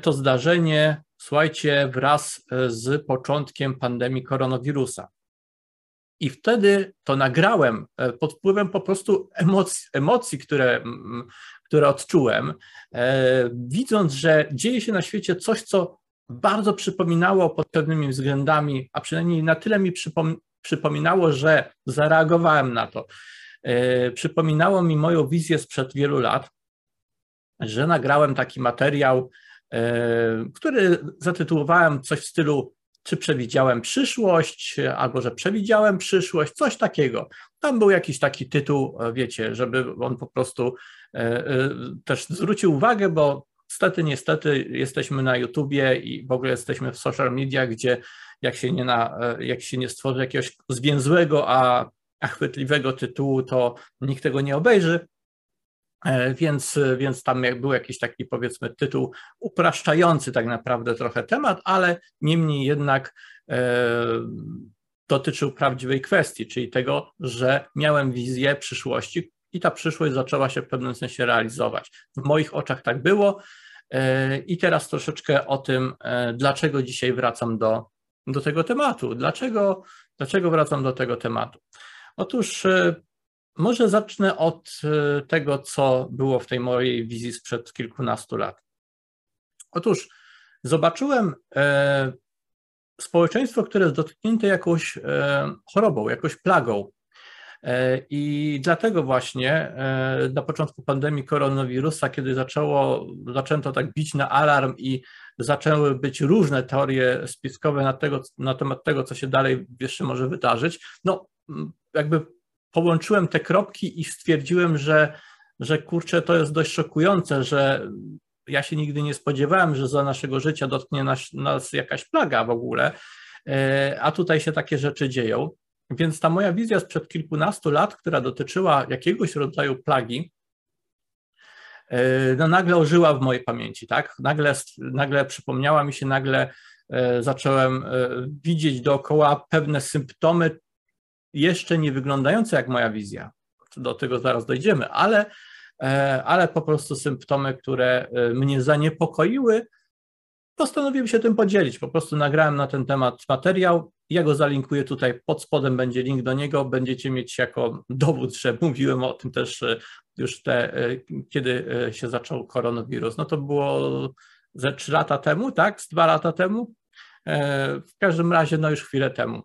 to 0.02 0.12
zdarzenie, 0.12 1.02
słuchajcie, 1.18 1.90
wraz 1.94 2.44
e, 2.52 2.70
z 2.70 3.06
początkiem 3.06 3.78
pandemii 3.78 4.22
koronawirusa. 4.22 5.08
I 6.20 6.30
wtedy 6.30 6.92
to 7.04 7.16
nagrałem 7.16 7.86
e, 7.96 8.12
pod 8.12 8.32
wpływem 8.32 8.68
po 8.68 8.80
prostu 8.80 9.30
emocji, 9.34 9.88
emocji 9.92 10.38
które, 10.38 10.84
które 11.64 11.88
odczułem, 11.88 12.54
widząc, 13.52 14.12
że 14.12 14.48
dzieje 14.52 14.80
się 14.80 14.92
na 14.92 15.02
świecie 15.02 15.36
coś, 15.36 15.62
co 15.62 15.98
bardzo 16.28 16.72
przypominało 16.72 17.50
pod 17.50 17.68
pewnymi 17.68 18.08
względami, 18.08 18.90
a 18.92 19.00
przynajmniej 19.00 19.42
na 19.42 19.54
tyle 19.54 19.78
mi 19.78 19.92
przypom 19.92 20.36
przypominało, 20.62 21.32
że 21.32 21.72
zareagowałem 21.86 22.74
na 22.74 22.86
to. 22.86 23.06
Przypominało 24.14 24.82
mi 24.82 24.96
moją 24.96 25.28
wizję 25.28 25.58
sprzed 25.58 25.94
wielu 25.94 26.20
lat, 26.20 26.50
że 27.60 27.86
nagrałem 27.86 28.34
taki 28.34 28.60
materiał, 28.60 29.18
e, 29.18 29.53
który 30.54 30.98
zatytułowałem 31.18 32.02
coś 32.02 32.20
w 32.20 32.26
stylu 32.26 32.74
czy 33.04 33.16
przewidziałem 33.16 33.80
przyszłość, 33.80 34.76
albo 34.96 35.20
że 35.20 35.30
przewidziałem 35.30 35.98
przyszłość, 35.98 36.52
coś 36.52 36.76
takiego. 36.76 37.28
Tam 37.60 37.78
był 37.78 37.90
jakiś 37.90 38.18
taki 38.18 38.48
tytuł, 38.48 38.98
e, 39.02 39.12
wiecie, 39.12 39.54
żeby 39.54 39.94
on 40.00 40.16
po 40.16 40.26
prostu 40.26 40.74
e, 41.14 41.44
też 42.04 42.26
zwrócił 42.26 42.74
uwagę, 42.74 43.08
bo 43.08 43.46
niestety, 43.70 44.04
niestety 44.04 44.68
jesteśmy 44.70 45.22
na 45.22 45.36
YouTubie 45.36 45.96
i 45.96 46.26
w 46.26 46.32
ogóle 46.32 46.50
jesteśmy 46.50 46.92
w 46.92 46.98
social 46.98 47.32
media, 47.32 47.66
gdzie 47.66 47.98
jak 48.42 48.56
się 48.56 48.72
nie, 48.72 48.84
na, 48.84 49.18
jak 49.40 49.62
się 49.62 49.78
nie 49.78 49.88
stworzy 49.88 50.20
jakiegoś 50.20 50.56
zwięzłego, 50.68 51.48
a, 51.48 51.90
a 52.20 52.26
chwytliwego 52.26 52.92
tytułu, 52.92 53.42
to 53.42 53.74
nikt 54.00 54.22
tego 54.22 54.40
nie 54.40 54.56
obejrzy. 54.56 55.06
E, 56.04 56.34
więc, 56.34 56.78
więc 56.96 57.22
tam 57.22 57.44
był 57.56 57.72
jakiś 57.72 57.98
taki 57.98 58.24
powiedzmy 58.24 58.74
tytuł 58.74 59.12
upraszczający 59.40 60.32
tak 60.32 60.46
naprawdę 60.46 60.94
trochę 60.94 61.22
temat, 61.22 61.60
ale 61.64 62.00
niemniej 62.20 62.66
jednak 62.66 63.14
e, 63.50 63.56
dotyczył 65.08 65.52
prawdziwej 65.52 66.00
kwestii, 66.00 66.46
czyli 66.46 66.70
tego, 66.70 67.12
że 67.20 67.64
miałem 67.76 68.12
wizję 68.12 68.56
przyszłości 68.56 69.32
i 69.52 69.60
ta 69.60 69.70
przyszłość 69.70 70.14
zaczęła 70.14 70.48
się 70.48 70.62
w 70.62 70.68
pewnym 70.68 70.94
sensie 70.94 71.26
realizować. 71.26 71.90
W 72.16 72.24
moich 72.24 72.54
oczach 72.54 72.82
tak 72.82 73.02
było 73.02 73.42
e, 73.90 74.38
i 74.38 74.58
teraz 74.58 74.88
troszeczkę 74.88 75.46
o 75.46 75.58
tym, 75.58 75.94
dlaczego 76.34 76.82
dzisiaj 76.82 77.12
wracam 77.12 77.58
do, 77.58 77.86
do 78.26 78.40
tego 78.40 78.64
tematu. 78.64 79.14
Dlaczego, 79.14 79.82
dlaczego 80.18 80.50
wracam 80.50 80.82
do 80.82 80.92
tego 80.92 81.16
tematu? 81.16 81.58
Otóż 82.16 82.66
może 83.56 83.88
zacznę 83.88 84.36
od 84.36 84.80
e, 84.84 85.22
tego, 85.22 85.58
co 85.58 86.08
było 86.10 86.38
w 86.40 86.46
tej 86.46 86.60
mojej 86.60 87.06
wizji 87.06 87.32
sprzed 87.32 87.72
kilkunastu 87.72 88.36
lat. 88.36 88.62
Otóż 89.72 90.08
zobaczyłem 90.62 91.34
e, 91.56 92.12
społeczeństwo, 93.00 93.62
które 93.62 93.84
jest 93.84 93.96
dotknięte 93.96 94.46
jakąś 94.46 94.96
e, 94.96 95.54
chorobą, 95.72 96.08
jakąś 96.08 96.36
plagą. 96.36 96.90
I 98.10 98.60
dlatego 98.64 99.02
właśnie 99.02 99.72
na 100.34 100.42
początku 100.42 100.82
pandemii 100.82 101.24
koronawirusa, 101.24 102.08
kiedy 102.08 102.34
zaczęło, 102.34 103.06
zaczęto 103.34 103.72
tak 103.72 103.92
bić 103.92 104.14
na 104.14 104.30
alarm 104.30 104.74
i 104.78 105.02
zaczęły 105.38 105.94
być 105.98 106.20
różne 106.20 106.62
teorie 106.62 107.22
spiskowe 107.26 107.82
na, 107.82 107.92
tego, 107.92 108.22
na 108.38 108.54
temat 108.54 108.84
tego, 108.84 109.04
co 109.04 109.14
się 109.14 109.26
dalej 109.26 109.66
jeszcze 109.80 110.04
może 110.04 110.28
wydarzyć, 110.28 110.86
no 111.04 111.26
jakby 111.94 112.26
połączyłem 112.74 113.28
te 113.28 113.40
kropki 113.40 114.00
i 114.00 114.04
stwierdziłem, 114.04 114.78
że, 114.78 115.18
że 115.60 115.82
kurczę, 115.82 116.22
to 116.22 116.36
jest 116.36 116.52
dość 116.52 116.72
szokujące, 116.72 117.44
że 117.44 117.88
ja 118.48 118.62
się 118.62 118.76
nigdy 118.76 119.02
nie 119.02 119.14
spodziewałem, 119.14 119.74
że 119.74 119.88
za 119.88 120.04
naszego 120.04 120.40
życia 120.40 120.66
dotknie 120.66 121.04
nas, 121.04 121.32
nas 121.32 121.72
jakaś 121.72 122.04
plaga 122.04 122.44
w 122.44 122.50
ogóle, 122.50 122.92
e, 123.48 123.98
a 124.00 124.12
tutaj 124.12 124.40
się 124.40 124.52
takie 124.52 124.78
rzeczy 124.78 125.08
dzieją. 125.08 125.50
Więc 125.90 126.20
ta 126.20 126.30
moja 126.30 126.52
wizja 126.52 126.80
sprzed 126.80 127.08
kilkunastu 127.08 127.70
lat, 127.70 127.96
która 127.96 128.20
dotyczyła 128.20 128.86
jakiegoś 128.90 129.36
rodzaju 129.36 129.82
plagi, 129.82 130.32
e, 131.88 132.34
no 132.36 132.48
nagle 132.48 132.76
ożyła 132.76 133.14
w 133.14 133.20
mojej 133.20 133.44
pamięci, 133.44 133.86
tak? 133.86 134.14
Nagle, 134.18 134.54
nagle 134.78 135.24
przypomniała 135.24 135.84
mi 135.84 135.92
się, 135.92 136.06
nagle 136.06 136.52
e, 136.90 137.22
zacząłem 137.22 137.84
widzieć 138.44 138.80
dookoła 138.80 139.46
pewne 139.50 139.80
symptomy 139.80 140.58
jeszcze 141.34 141.78
nie 141.78 141.92
wyglądające 141.92 142.56
jak 142.56 142.68
moja 142.68 142.90
wizja, 142.90 143.30
do 143.76 143.94
tego 143.94 144.18
zaraz 144.18 144.46
dojdziemy, 144.46 144.88
ale, 144.88 145.26
e, 145.82 146.24
ale 146.24 146.48
po 146.48 146.62
prostu 146.62 146.96
symptomy, 146.96 147.54
które 147.54 148.08
e, 148.12 148.34
mnie 148.34 148.62
zaniepokoiły, 148.62 149.66
postanowiłem 150.54 151.06
się 151.06 151.18
tym 151.18 151.36
podzielić. 151.36 151.78
Po 151.78 151.88
prostu 151.88 152.16
nagrałem 152.16 152.56
na 152.56 152.66
ten 152.66 152.86
temat 152.86 153.22
materiał. 153.28 153.92
Ja 154.10 154.22
go 154.22 154.34
zalinkuję 154.34 154.84
tutaj 154.84 155.20
pod 155.26 155.42
spodem, 155.42 155.76
będzie 155.76 156.02
link 156.02 156.22
do 156.22 156.32
niego. 156.32 156.64
Będziecie 156.64 157.10
mieć 157.10 157.38
jako 157.38 157.84
dowód, 157.88 158.36
że 158.36 158.58
mówiłem 158.60 159.04
o 159.04 159.12
tym 159.12 159.30
też 159.30 159.62
e, 159.62 159.78
już 160.16 160.42
te, 160.42 160.74
kiedy 161.30 161.66
się 161.92 162.08
zaczął 162.08 162.46
koronawirus. 162.46 163.16
No 163.16 163.24
to 163.24 163.36
było 163.36 164.14
ze 164.54 164.72
trzy 164.72 164.92
lata 164.92 165.18
temu, 165.18 165.52
tak? 165.52 165.80
Z 165.80 165.88
dwa 165.88 166.06
lata 166.06 166.32
temu. 166.32 166.74
W 167.88 167.98
każdym 167.98 168.32
razie, 168.32 168.58
no 168.58 168.70
już 168.70 168.84
chwilę 168.84 169.10
temu 169.10 169.42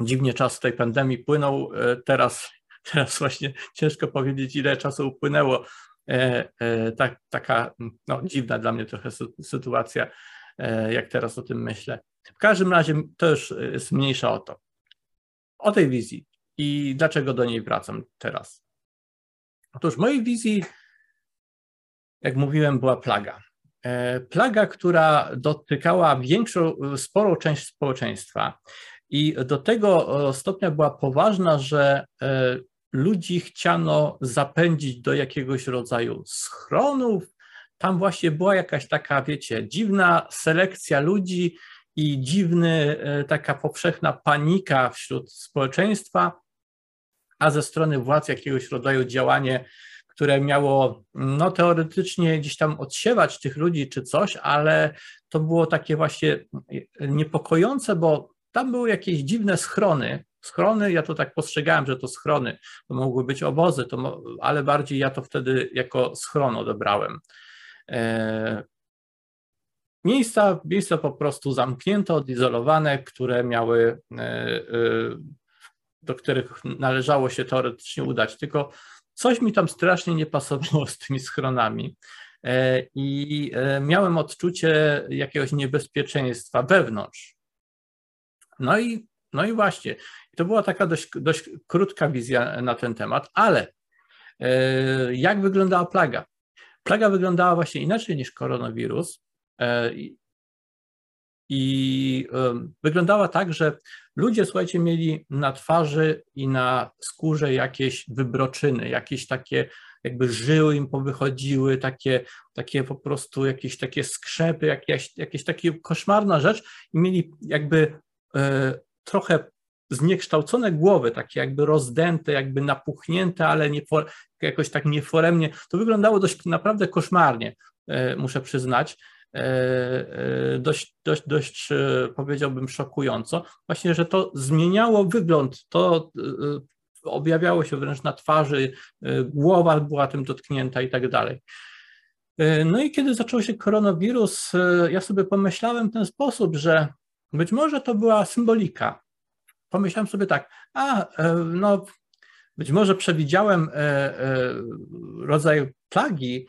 dziwnie 0.00 0.34
czas 0.34 0.60
tej 0.60 0.72
pandemii 0.72 1.18
płynął. 1.18 1.72
E, 1.74 1.96
teraz, 1.96 2.50
teraz 2.92 3.18
właśnie 3.18 3.52
ciężko 3.74 4.08
powiedzieć, 4.08 4.56
ile 4.56 4.76
czasu 4.76 5.08
upłynęło. 5.08 5.66
E, 6.08 6.48
e, 6.60 6.92
tak, 6.92 7.20
taka 7.28 7.74
no, 8.08 8.22
dziwna 8.24 8.58
dla 8.58 8.72
mnie 8.72 8.84
trochę 8.84 9.08
sytuacja, 9.42 10.06
jak 10.90 11.08
teraz 11.08 11.38
o 11.38 11.42
tym 11.42 11.62
myślę. 11.62 12.00
W 12.24 12.38
każdym 12.38 12.72
razie 12.72 12.94
to 13.16 13.30
już 13.30 13.54
jest 13.72 13.92
mniejsza 13.92 14.32
o 14.32 14.38
to. 14.38 14.60
O 15.58 15.72
tej 15.72 15.88
wizji 15.88 16.26
i 16.56 16.94
dlaczego 16.96 17.34
do 17.34 17.44
niej 17.44 17.62
wracam 17.62 18.02
teraz. 18.18 18.64
Otóż 19.72 19.96
mojej 19.96 20.24
wizji, 20.24 20.64
jak 22.20 22.36
mówiłem, 22.36 22.78
była 22.78 22.96
plaga. 22.96 23.42
Plaga, 24.30 24.66
która 24.66 25.30
dotykała 25.36 26.16
większą, 26.16 26.76
sporą 26.96 27.36
część 27.36 27.66
społeczeństwa. 27.66 28.58
I 29.12 29.34
do 29.44 29.58
tego 29.58 30.28
e, 30.28 30.34
stopnia 30.34 30.70
była 30.70 30.90
poważna, 30.90 31.58
że 31.58 32.06
e, 32.22 32.58
ludzi 32.92 33.40
chciano 33.40 34.18
zapędzić 34.20 35.00
do 35.00 35.14
jakiegoś 35.14 35.66
rodzaju 35.66 36.22
schronów. 36.26 37.24
Tam 37.78 37.98
właśnie 37.98 38.30
była 38.30 38.54
jakaś 38.54 38.88
taka, 38.88 39.22
wiecie, 39.22 39.68
dziwna 39.68 40.26
selekcja 40.30 41.00
ludzi 41.00 41.56
i 41.96 42.20
dziwny, 42.20 42.98
e, 43.00 43.24
taka 43.24 43.54
powszechna 43.54 44.12
panika 44.12 44.90
wśród 44.90 45.32
społeczeństwa, 45.32 46.40
a 47.38 47.50
ze 47.50 47.62
strony 47.62 47.98
władz 47.98 48.28
jakiegoś 48.28 48.70
rodzaju 48.70 49.04
działanie, 49.04 49.64
które 50.06 50.40
miało 50.40 51.04
no, 51.14 51.50
teoretycznie 51.50 52.38
gdzieś 52.38 52.56
tam 52.56 52.80
odsiewać 52.80 53.40
tych 53.40 53.56
ludzi 53.56 53.88
czy 53.88 54.02
coś, 54.02 54.36
ale 54.36 54.94
to 55.28 55.40
było 55.40 55.66
takie 55.66 55.96
właśnie 55.96 56.44
niepokojące, 57.00 57.96
bo 57.96 58.32
tam 58.52 58.72
były 58.72 58.88
jakieś 58.88 59.18
dziwne 59.18 59.56
schrony. 59.56 60.24
Schrony, 60.40 60.92
ja 60.92 61.02
to 61.02 61.14
tak 61.14 61.34
postrzegałem, 61.34 61.86
że 61.86 61.96
to 61.96 62.08
schrony, 62.08 62.58
to 62.88 62.94
mogły 62.94 63.24
być 63.24 63.42
obozy, 63.42 63.84
to, 63.84 64.22
ale 64.40 64.62
bardziej 64.62 64.98
ja 64.98 65.10
to 65.10 65.22
wtedy 65.22 65.70
jako 65.74 66.16
schron 66.16 66.56
odebrałem. 66.56 67.18
E, 67.90 68.64
miejsca, 70.04 70.60
miejsca 70.64 70.98
po 70.98 71.12
prostu 71.12 71.52
zamknięte, 71.52 72.14
odizolowane, 72.14 73.02
które 73.02 73.44
miały, 73.44 74.00
e, 74.12 74.22
e, 74.22 74.62
do 76.02 76.14
których 76.14 76.64
należało 76.64 77.28
się 77.28 77.44
teoretycznie 77.44 78.04
udać. 78.04 78.38
Tylko 78.38 78.70
coś 79.14 79.40
mi 79.40 79.52
tam 79.52 79.68
strasznie 79.68 80.14
nie 80.14 80.26
pasowało 80.26 80.86
z 80.86 80.98
tymi 80.98 81.20
schronami. 81.20 81.96
I 82.94 83.52
miałem 83.80 84.18
odczucie 84.18 85.04
jakiegoś 85.08 85.52
niebezpieczeństwa 85.52 86.62
wewnątrz. 86.62 87.36
No 88.62 88.78
i, 88.78 89.06
no 89.32 89.44
i 89.44 89.52
właśnie, 89.52 89.96
to 90.36 90.44
była 90.44 90.62
taka 90.62 90.86
dość, 90.86 91.08
dość 91.14 91.50
krótka 91.66 92.08
wizja 92.08 92.62
na 92.62 92.74
ten 92.74 92.94
temat, 92.94 93.30
ale 93.34 93.72
e, 94.40 95.14
jak 95.14 95.40
wyglądała 95.40 95.86
plaga? 95.86 96.24
Plaga 96.82 97.10
wyglądała 97.10 97.54
właśnie 97.54 97.80
inaczej 97.80 98.16
niż 98.16 98.32
koronawirus, 98.32 99.22
I 101.48 102.26
wyglądała 102.82 103.28
tak, 103.28 103.52
że 103.52 103.78
ludzie, 104.16 104.44
słuchajcie, 104.44 104.78
mieli 104.78 105.26
na 105.30 105.52
twarzy 105.52 106.22
i 106.34 106.48
na 106.48 106.90
skórze 107.00 107.54
jakieś 107.54 108.04
wybroczyny, 108.08 108.88
jakieś 108.88 109.26
takie 109.26 109.68
jakby 110.04 110.32
żyły 110.32 110.76
im 110.76 110.88
powychodziły, 110.88 111.78
takie, 111.78 112.24
takie 112.54 112.84
po 112.84 112.96
prostu 112.96 113.46
jakieś 113.46 113.78
takie 113.78 114.04
skrzepy, 114.04 114.66
jakieś, 114.66 115.16
jakieś 115.16 115.44
takie 115.44 115.80
koszmarna 115.80 116.40
rzecz 116.40 116.62
i 116.92 116.98
mieli 116.98 117.30
jakby 117.40 117.78
e, 117.78 118.11
trochę 119.04 119.44
zniekształcone 119.94 120.72
głowy, 120.72 121.10
takie 121.10 121.40
jakby 121.40 121.66
rozdęte, 121.66 122.32
jakby 122.32 122.60
napuchnięte, 122.60 123.46
ale 123.48 123.70
nie 123.70 123.82
jakoś 124.42 124.70
tak 124.70 124.84
nieforemnie. 124.84 125.50
To 125.70 125.78
wyglądało 125.78 126.20
dość 126.20 126.44
naprawdę 126.44 126.88
koszmarnie, 126.88 127.56
e, 127.88 128.16
muszę 128.16 128.40
przyznać. 128.40 128.98
E, 129.34 129.38
e, 130.54 130.58
dość, 130.58 130.96
dość, 131.04 131.22
dość 131.26 131.68
powiedziałbym 132.16 132.68
szokująco, 132.68 133.44
właśnie, 133.68 133.94
że 133.94 134.04
to 134.04 134.32
zmieniało 134.34 135.04
wygląd, 135.04 135.68
to 135.68 136.10
objawiało 137.04 137.64
się 137.64 137.76
wręcz 137.76 138.02
na 138.02 138.12
twarzy, 138.12 138.72
głowa 139.24 139.80
była 139.80 140.06
tym 140.06 140.24
dotknięta 140.24 140.82
i 140.82 140.90
tak 140.90 141.08
dalej. 141.08 141.42
No 142.64 142.82
i 142.82 142.90
kiedy 142.90 143.14
zaczął 143.14 143.42
się 143.42 143.54
koronawirus, 143.54 144.52
ja 144.90 145.00
sobie 145.00 145.24
pomyślałem 145.24 145.88
w 145.88 145.92
ten 145.92 146.06
sposób, 146.06 146.56
że 146.56 146.88
być 147.32 147.52
może 147.52 147.80
to 147.80 147.94
była 147.94 148.24
symbolika, 148.24 149.02
pomyślałem 149.68 150.06
sobie 150.06 150.26
tak, 150.26 150.50
a 150.74 151.06
e, 151.16 151.34
no 151.34 151.86
być 152.56 152.70
może 152.70 152.94
przewidziałem 152.94 153.70
e, 153.74 153.76
e, 153.76 154.54
rodzaj 155.20 155.72
plagi, 155.88 156.46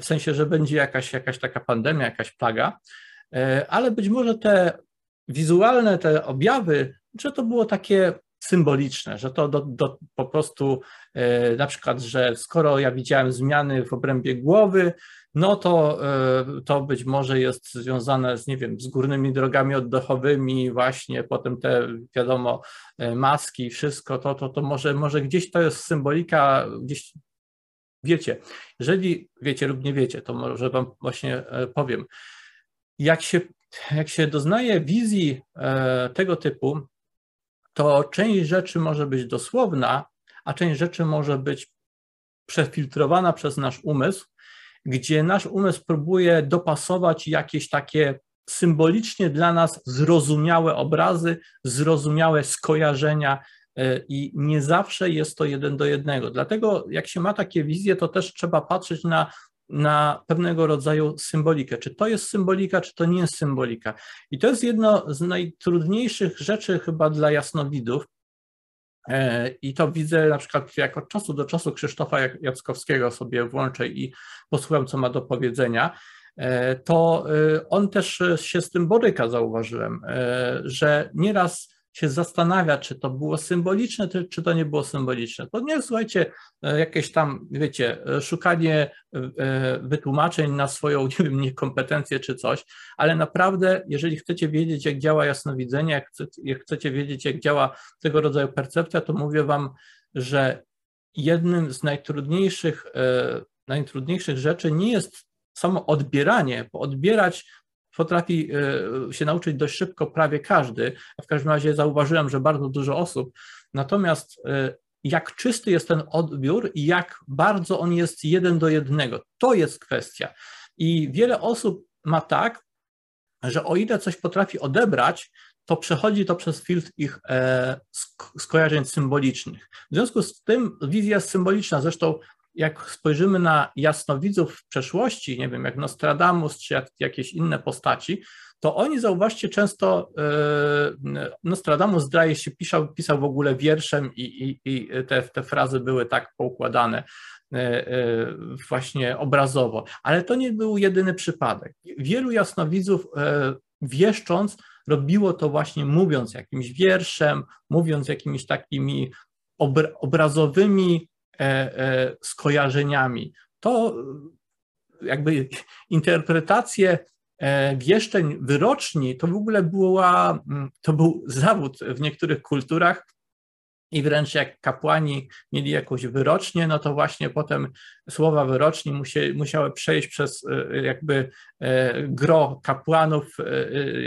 w 0.00 0.04
sensie, 0.04 0.34
że 0.34 0.46
będzie 0.46 0.76
jakaś, 0.76 1.12
jakaś 1.12 1.38
taka 1.38 1.60
pandemia, 1.60 2.04
jakaś 2.04 2.32
plaga, 2.32 2.78
ale 3.68 3.90
być 3.90 4.08
może 4.08 4.38
te 4.38 4.78
wizualne, 5.28 5.98
te 5.98 6.24
objawy, 6.24 6.94
że 7.20 7.32
to 7.32 7.42
było 7.42 7.64
takie 7.64 8.12
symboliczne, 8.40 9.18
że 9.18 9.30
to 9.30 9.48
do, 9.48 9.60
do, 9.60 9.98
po 10.14 10.26
prostu 10.26 10.80
na 11.56 11.66
przykład, 11.66 12.00
że 12.00 12.36
skoro 12.36 12.78
ja 12.78 12.92
widziałem 12.92 13.32
zmiany 13.32 13.84
w 13.84 13.92
obrębie 13.92 14.36
głowy, 14.36 14.92
no 15.34 15.56
to, 15.56 15.98
e, 16.06 16.44
to 16.66 16.80
być 16.80 17.04
może 17.04 17.40
jest 17.40 17.74
związane 17.74 18.38
z, 18.38 18.46
nie 18.46 18.56
wiem, 18.56 18.80
z 18.80 18.88
górnymi 18.88 19.32
drogami 19.32 19.74
oddechowymi, 19.74 20.70
właśnie 20.70 21.24
potem 21.24 21.60
te, 21.60 21.88
wiadomo, 22.16 22.62
e, 22.98 23.14
maski, 23.14 23.70
wszystko, 23.70 24.18
to, 24.18 24.34
to, 24.34 24.48
to 24.48 24.62
może, 24.62 24.94
może 24.94 25.22
gdzieś 25.22 25.50
to 25.50 25.62
jest 25.62 25.84
symbolika, 25.84 26.66
gdzieś 26.82 27.12
wiecie, 28.04 28.36
jeżeli 28.80 29.28
wiecie 29.42 29.66
lub 29.68 29.84
nie 29.84 29.92
wiecie, 29.92 30.22
to 30.22 30.34
może 30.34 30.70
wam 30.70 30.90
właśnie 31.00 31.36
e, 31.36 31.66
powiem, 31.66 32.04
jak 32.98 33.22
się, 33.22 33.40
jak 33.90 34.08
się 34.08 34.26
doznaje 34.26 34.80
wizji 34.80 35.40
tego 36.14 36.36
typu, 36.36 36.80
to 37.72 38.04
część 38.04 38.48
rzeczy 38.48 38.78
może 38.78 39.06
być 39.06 39.24
dosłowna, 39.24 40.04
a 40.44 40.54
część 40.54 40.78
rzeczy 40.78 41.04
może 41.04 41.38
być 41.38 41.72
przefiltrowana 42.46 43.32
przez 43.32 43.56
nasz 43.56 43.80
umysł 43.84 44.26
gdzie 44.86 45.22
nasz 45.22 45.46
umysł 45.46 45.82
próbuje 45.86 46.42
dopasować 46.42 47.28
jakieś 47.28 47.68
takie 47.68 48.20
symbolicznie 48.48 49.30
dla 49.30 49.52
nas 49.52 49.80
zrozumiałe 49.86 50.76
obrazy, 50.76 51.38
zrozumiałe 51.64 52.44
skojarzenia 52.44 53.38
e, 53.76 54.00
i 54.08 54.32
nie 54.34 54.62
zawsze 54.62 55.10
jest 55.10 55.38
to 55.38 55.44
jeden 55.44 55.76
do 55.76 55.84
jednego. 55.84 56.30
Dlatego 56.30 56.86
jak 56.90 57.06
się 57.06 57.20
ma 57.20 57.34
takie 57.34 57.64
wizje, 57.64 57.96
to 57.96 58.08
też 58.08 58.34
trzeba 58.34 58.60
patrzeć 58.60 59.04
na, 59.04 59.32
na 59.68 60.22
pewnego 60.26 60.66
rodzaju 60.66 61.18
symbolikę. 61.18 61.78
Czy 61.78 61.94
to 61.94 62.08
jest 62.08 62.28
symbolika, 62.28 62.80
czy 62.80 62.94
to 62.94 63.04
nie 63.04 63.20
jest 63.20 63.36
symbolika. 63.36 63.94
I 64.30 64.38
to 64.38 64.46
jest 64.46 64.64
jedno 64.64 65.14
z 65.14 65.20
najtrudniejszych 65.20 66.38
rzeczy 66.38 66.78
chyba 66.78 67.10
dla 67.10 67.30
jasnowidów, 67.30 68.04
I 69.62 69.74
to 69.74 69.92
widzę 69.92 70.28
na 70.28 70.38
przykład, 70.38 70.76
jak 70.76 70.96
od 70.96 71.08
czasu 71.08 71.34
do 71.34 71.44
czasu 71.44 71.72
Krzysztofa 71.72 72.18
Jackowskiego 72.40 73.10
sobie 73.10 73.44
włączę 73.44 73.86
i 73.86 74.12
posłucham, 74.50 74.86
co 74.86 74.98
ma 74.98 75.10
do 75.10 75.22
powiedzenia, 75.22 75.98
e, 76.36 76.76
to 76.76 77.26
e, 77.56 77.68
on 77.68 77.90
też 77.90 78.22
się 78.36 78.60
z 78.60 78.70
tym 78.70 78.88
boryka, 78.88 79.28
zauważyłem, 79.28 80.00
że 80.64 81.10
nieraz 81.14 81.77
się 81.98 82.08
zastanawia, 82.08 82.78
czy 82.78 82.94
to 82.94 83.10
było 83.10 83.38
symboliczne, 83.38 84.08
czy 84.30 84.42
to 84.42 84.52
nie 84.52 84.64
było 84.64 84.84
symboliczne. 84.84 85.46
To 85.52 85.60
nie, 85.60 85.82
słuchajcie, 85.82 86.32
e, 86.62 86.78
jakieś 86.78 87.12
tam, 87.12 87.48
wiecie, 87.50 88.06
e, 88.06 88.20
szukanie 88.20 88.90
e, 89.14 89.78
wytłumaczeń 89.82 90.52
na 90.52 90.68
swoją, 90.68 91.02
nie 91.18 91.24
wiem, 91.24 91.40
niekompetencję 91.40 92.20
czy 92.20 92.34
coś, 92.34 92.64
ale 92.96 93.16
naprawdę, 93.16 93.84
jeżeli 93.88 94.16
chcecie 94.16 94.48
wiedzieć, 94.48 94.84
jak 94.84 94.98
działa 94.98 95.26
jasnowidzenie, 95.26 95.92
jak, 96.44 96.62
chcecie, 96.62 96.90
wiedzieć, 96.90 97.24
jak 97.24 97.40
działa 97.40 97.76
tego 98.00 98.20
rodzaju 98.20 98.48
percepcja, 98.48 99.00
to 99.00 99.12
mówię 99.12 99.44
wam, 99.44 99.70
że 100.14 100.62
jednym 101.16 101.72
z 101.72 101.82
najtrudniejszych, 101.82 102.86
najtrudniejszych 103.68 104.38
rzeczy 104.38 104.72
nie 104.72 104.92
jest 104.92 105.26
samo 105.54 105.86
odbieranie, 105.86 106.68
bo 106.72 106.80
odbierać 106.80 107.44
potrafi 107.98 108.50
e, 109.08 109.12
się 109.12 109.24
nauczyć 109.24 109.56
dość 109.56 109.76
szybko 109.76 110.06
prawie 110.06 110.40
każdy. 110.40 110.92
W 111.22 111.26
każdym 111.26 111.50
razie 111.52 111.74
zauważyłem, 111.74 112.30
że 112.30 112.40
bardzo 112.40 112.68
dużo 112.68 112.96
osób. 112.96 113.38
Natomiast 113.74 114.40
e, 114.44 114.74
jak 115.04 115.36
czysty 115.36 115.70
jest 115.70 115.88
ten 115.88 116.02
odbiór 116.10 116.70
i 116.74 116.86
jak 116.86 117.20
bardzo 117.28 117.80
on 117.80 117.92
jest 117.92 118.24
jeden 118.24 118.58
do 118.58 118.68
jednego, 118.68 119.22
to 119.38 119.54
jest 119.54 119.78
kwestia. 119.78 120.34
I 120.76 121.12
wiele 121.12 121.40
osób 121.40 121.86
ma 122.04 122.20
tak, 122.20 122.64
że 123.42 123.64
o 123.64 123.76
ile 123.76 123.98
coś 123.98 124.16
potrafi 124.16 124.60
odebrać, 124.60 125.30
to 125.64 125.76
przechodzi 125.76 126.24
to 126.24 126.36
przez 126.36 126.62
filtr 126.62 126.90
ich 126.96 127.18
e, 127.28 127.80
skojarzeń 128.38 128.84
symbolicznych. 128.84 129.68
W 129.90 129.94
związku 129.94 130.22
z 130.22 130.42
tym 130.42 130.78
wizja 130.82 131.20
symboliczna, 131.20 131.80
zresztą 131.80 132.18
jak 132.58 132.90
spojrzymy 132.90 133.38
na 133.38 133.72
jasnowidzów 133.76 134.56
w 134.56 134.68
przeszłości, 134.68 135.38
nie 135.38 135.48
wiem, 135.48 135.64
jak 135.64 135.76
Nostradamus 135.76 136.58
czy 136.58 136.74
jak, 136.74 136.88
jakieś 137.00 137.32
inne 137.32 137.58
postaci, 137.58 138.22
to 138.60 138.76
oni, 138.76 139.00
zauważcie, 139.00 139.48
często 139.48 140.10
yy, 141.04 141.30
Nostradamus 141.44 142.02
zdaje 142.04 142.36
się 142.36 142.50
pisał, 142.50 142.94
pisał 142.94 143.20
w 143.20 143.24
ogóle 143.24 143.54
wierszem 143.54 144.10
i, 144.16 144.22
i, 144.22 144.60
i 144.64 144.88
te, 145.06 145.22
te 145.22 145.42
frazy 145.42 145.80
były 145.80 146.06
tak 146.06 146.32
poukładane 146.36 147.04
yy, 147.50 147.60
yy, 147.60 148.56
właśnie 148.68 149.18
obrazowo, 149.18 149.84
ale 150.02 150.22
to 150.22 150.34
nie 150.34 150.52
był 150.52 150.78
jedyny 150.78 151.14
przypadek. 151.14 151.74
Wielu 151.98 152.30
jasnowidzów 152.30 153.06
wieszcząc 153.82 154.56
robiło 154.88 155.32
to 155.32 155.48
właśnie 155.48 155.84
mówiąc 155.84 156.34
jakimś 156.34 156.72
wierszem, 156.72 157.42
mówiąc 157.70 158.08
jakimiś 158.08 158.46
takimi 158.46 159.12
obrazowymi 160.00 160.98
E, 160.98 161.00
e, 161.00 161.17
skojarzeniami. 162.22 163.32
To 163.60 163.94
jakby 165.02 165.48
interpretacje 165.90 166.98
e, 167.38 167.76
wieszczeń 167.76 168.38
wyroczni 168.40 169.16
to 169.16 169.26
w 169.26 169.36
ogóle 169.36 169.62
była, 169.62 170.42
mm, 170.50 170.70
to 170.82 170.92
był 170.92 171.24
zawód 171.26 171.78
w 171.80 172.00
niektórych 172.00 172.42
kulturach 172.42 173.06
i 173.92 174.02
wręcz 174.02 174.34
jak 174.34 174.60
kapłani 174.60 175.28
mieli 175.52 175.70
jakąś 175.70 176.06
wyrocznię, 176.06 176.66
no 176.66 176.78
to 176.78 176.94
właśnie 176.94 177.30
potem 177.30 177.68
słowa 178.10 178.44
wyroczni 178.44 179.02
musiały 179.34 179.72
przejść 179.72 180.08
przez 180.08 180.44
jakby 180.82 181.30
gro 182.08 182.60
kapłanów 182.62 183.36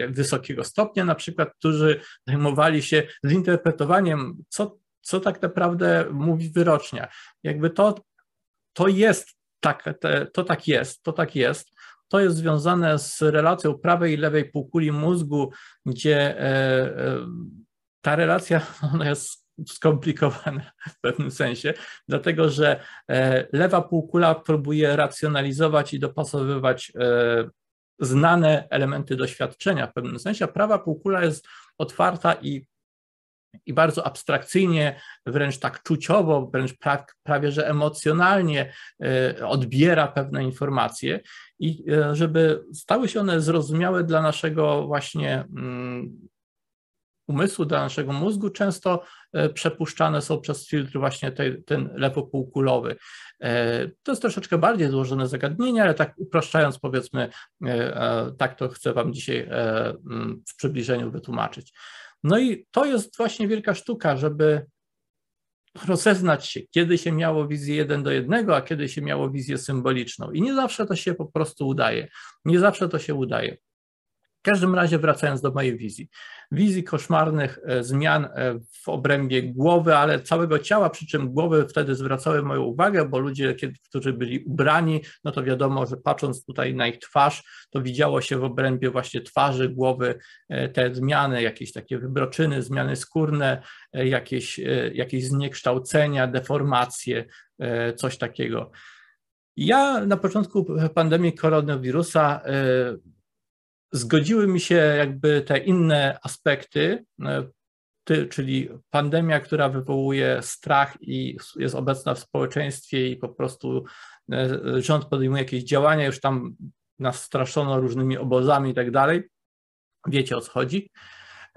wysokiego 0.09 0.63
stopnia 0.63 1.05
na 1.05 1.15
przykład, 1.15 1.49
którzy 1.59 2.01
zajmowali 2.27 2.81
się 2.81 3.03
zinterpretowaniem, 3.25 4.43
co 4.49 4.77
co 5.01 5.19
tak 5.19 5.41
naprawdę 5.41 6.05
mówi 6.11 6.49
wyrocznia. 6.49 7.07
Jakby 7.43 7.69
to, 7.69 7.95
to 8.73 8.87
jest 8.87 9.41
tak, 9.59 9.99
to 10.33 10.43
tak 10.43 10.67
jest, 10.67 11.03
to 11.03 11.13
tak 11.13 11.35
jest. 11.35 11.71
To 12.07 12.19
jest 12.19 12.35
związane 12.35 12.99
z 12.99 13.21
relacją 13.21 13.73
prawej 13.73 14.13
i 14.13 14.17
lewej 14.17 14.51
półkuli 14.51 14.91
mózgu, 14.91 15.51
gdzie 15.85 16.39
e, 16.39 16.43
e, 16.43 17.17
ta 18.01 18.15
relacja 18.15 18.61
ona 18.93 19.09
jest 19.09 19.45
skomplikowana 19.67 20.71
w 20.89 20.99
pewnym 21.01 21.31
sensie, 21.31 21.73
dlatego 22.07 22.49
że 22.49 22.79
e, 23.09 23.47
lewa 23.53 23.81
półkula 23.81 24.35
próbuje 24.35 24.95
racjonalizować 24.95 25.93
i 25.93 25.99
dopasowywać 25.99 26.91
znane 27.99 28.67
elementy 28.69 29.15
doświadczenia 29.15 29.87
w 29.87 29.93
pewnym 29.93 30.19
sensie, 30.19 30.45
a 30.45 30.47
prawa 30.47 30.79
półkula 30.79 31.23
jest 31.23 31.47
otwarta 31.77 32.33
i 32.33 32.65
i 33.65 33.73
bardzo 33.73 34.05
abstrakcyjnie, 34.05 35.01
wręcz 35.25 35.59
tak 35.59 35.83
czuciowo, 35.83 36.49
wręcz 36.53 36.77
pra, 36.77 37.05
prawie 37.23 37.51
że 37.51 37.67
emocjonalnie 37.67 38.73
e, 39.03 39.47
odbiera 39.47 40.07
pewne 40.07 40.43
informacje 40.43 41.19
i 41.59 41.91
e, 41.91 42.15
żeby 42.15 42.63
stały 42.73 43.07
się 43.07 43.19
one 43.19 43.41
zrozumiałe 43.41 44.03
dla 44.03 44.21
naszego 44.21 44.87
właśnie 44.87 45.45
mm, 45.57 46.29
umysłu, 47.27 47.65
dla 47.65 47.81
naszego 47.81 48.13
mózgu 48.13 48.49
często 48.49 49.03
przepuszczane 49.53 50.21
są 50.21 50.41
przez 50.41 50.67
filtr 50.67 50.99
właśnie 50.99 51.31
ten 51.65 51.89
lewopółkulowy. 51.93 52.95
To 54.03 54.11
jest 54.11 54.21
troszeczkę 54.21 54.57
bardziej 54.57 54.89
złożone 54.89 55.27
zagadnienie, 55.27 55.83
ale 55.83 55.93
tak 55.93 56.13
upraszczając 56.17 56.79
powiedzmy, 56.79 57.29
tak 58.37 58.55
to 58.55 58.69
chcę 58.69 58.93
Wam 58.93 59.13
dzisiaj 59.13 59.49
w 60.49 60.55
przybliżeniu 60.55 61.11
wytłumaczyć. 61.11 61.73
No 62.23 62.39
i 62.39 62.65
to 62.71 62.85
jest 62.85 63.17
właśnie 63.17 63.47
wielka 63.47 63.75
sztuka, 63.75 64.17
żeby 64.17 64.65
rozeznać 65.87 66.47
się, 66.47 66.61
kiedy 66.71 66.97
się 66.97 67.11
miało 67.11 67.47
wizję 67.47 67.75
jeden 67.75 68.03
do 68.03 68.11
jednego, 68.11 68.55
a 68.55 68.61
kiedy 68.61 68.89
się 68.89 69.01
miało 69.01 69.29
wizję 69.29 69.57
symboliczną. 69.57 70.31
I 70.31 70.41
nie 70.41 70.53
zawsze 70.53 70.85
to 70.85 70.95
się 70.95 71.13
po 71.13 71.25
prostu 71.25 71.67
udaje. 71.67 72.07
Nie 72.45 72.59
zawsze 72.59 72.89
to 72.89 72.99
się 72.99 73.15
udaje. 73.15 73.57
W 74.41 74.43
każdym 74.43 74.75
razie 74.75 74.99
wracając 74.99 75.41
do 75.41 75.51
mojej 75.51 75.77
wizji. 75.77 76.09
Wizji 76.51 76.83
koszmarnych 76.83 77.59
e, 77.65 77.83
zmian 77.83 78.25
e, 78.25 78.59
w 78.83 78.89
obrębie 78.89 79.43
głowy, 79.43 79.95
ale 79.95 80.19
całego 80.19 80.59
ciała, 80.59 80.89
przy 80.89 81.07
czym 81.07 81.33
głowy 81.33 81.65
wtedy 81.69 81.95
zwracały 81.95 82.43
moją 82.43 82.61
uwagę, 82.61 83.05
bo 83.05 83.19
ludzie, 83.19 83.55
którzy 83.89 84.13
byli 84.13 84.43
ubrani, 84.43 85.01
no 85.23 85.31
to 85.31 85.43
wiadomo, 85.43 85.85
że 85.85 85.97
patrząc 85.97 86.45
tutaj 86.45 86.75
na 86.75 86.87
ich 86.87 86.99
twarz, 86.99 87.43
to 87.69 87.81
widziało 87.81 88.21
się 88.21 88.37
w 88.37 88.43
obrębie 88.43 88.89
właśnie 88.89 89.21
twarzy, 89.21 89.69
głowy 89.69 90.19
e, 90.49 90.69
te 90.69 90.95
zmiany, 90.95 91.41
jakieś 91.41 91.71
takie 91.71 91.97
wybroczyny, 91.97 92.61
zmiany 92.61 92.95
skórne, 92.95 93.61
jakieś, 93.93 94.59
jakieś 94.93 95.25
zniekształcenia, 95.25 96.27
deformacje, 96.27 97.25
coś 97.95 98.17
takiego. 98.17 98.71
Ja 99.57 100.05
na 100.05 100.17
początku 100.17 100.65
pandemii 100.93 101.33
koronawirusa 101.33 102.41
zgodziły 103.91 104.47
mi 104.47 104.59
się 104.59 104.75
jakby 104.75 105.41
te 105.41 105.57
inne 105.57 106.19
aspekty, 106.23 107.05
e, 107.25 107.47
czyli 108.29 108.69
pandemia, 108.89 109.39
która 109.39 109.69
wywołuje 109.69 110.39
strach 110.41 110.97
i 111.01 111.37
jest 111.55 111.75
obecna 111.75 112.13
w 112.13 112.19
społeczeństwie 112.19 113.07
i 113.07 113.17
po 113.17 113.29
prostu 113.29 113.83
e, 114.31 114.47
rząd 114.81 115.05
podejmuje 115.05 115.43
jakieś 115.43 115.63
działania, 115.63 116.05
już 116.05 116.19
tam 116.19 116.55
nas 116.99 117.23
straszono 117.23 117.79
różnymi 117.79 118.17
obozami 118.17 118.71
i 118.71 118.73
tak 118.73 118.91
dalej. 118.91 119.23
Wiecie 120.07 120.37
o 120.37 120.41
co 120.41 120.51
chodzi. 120.51 120.89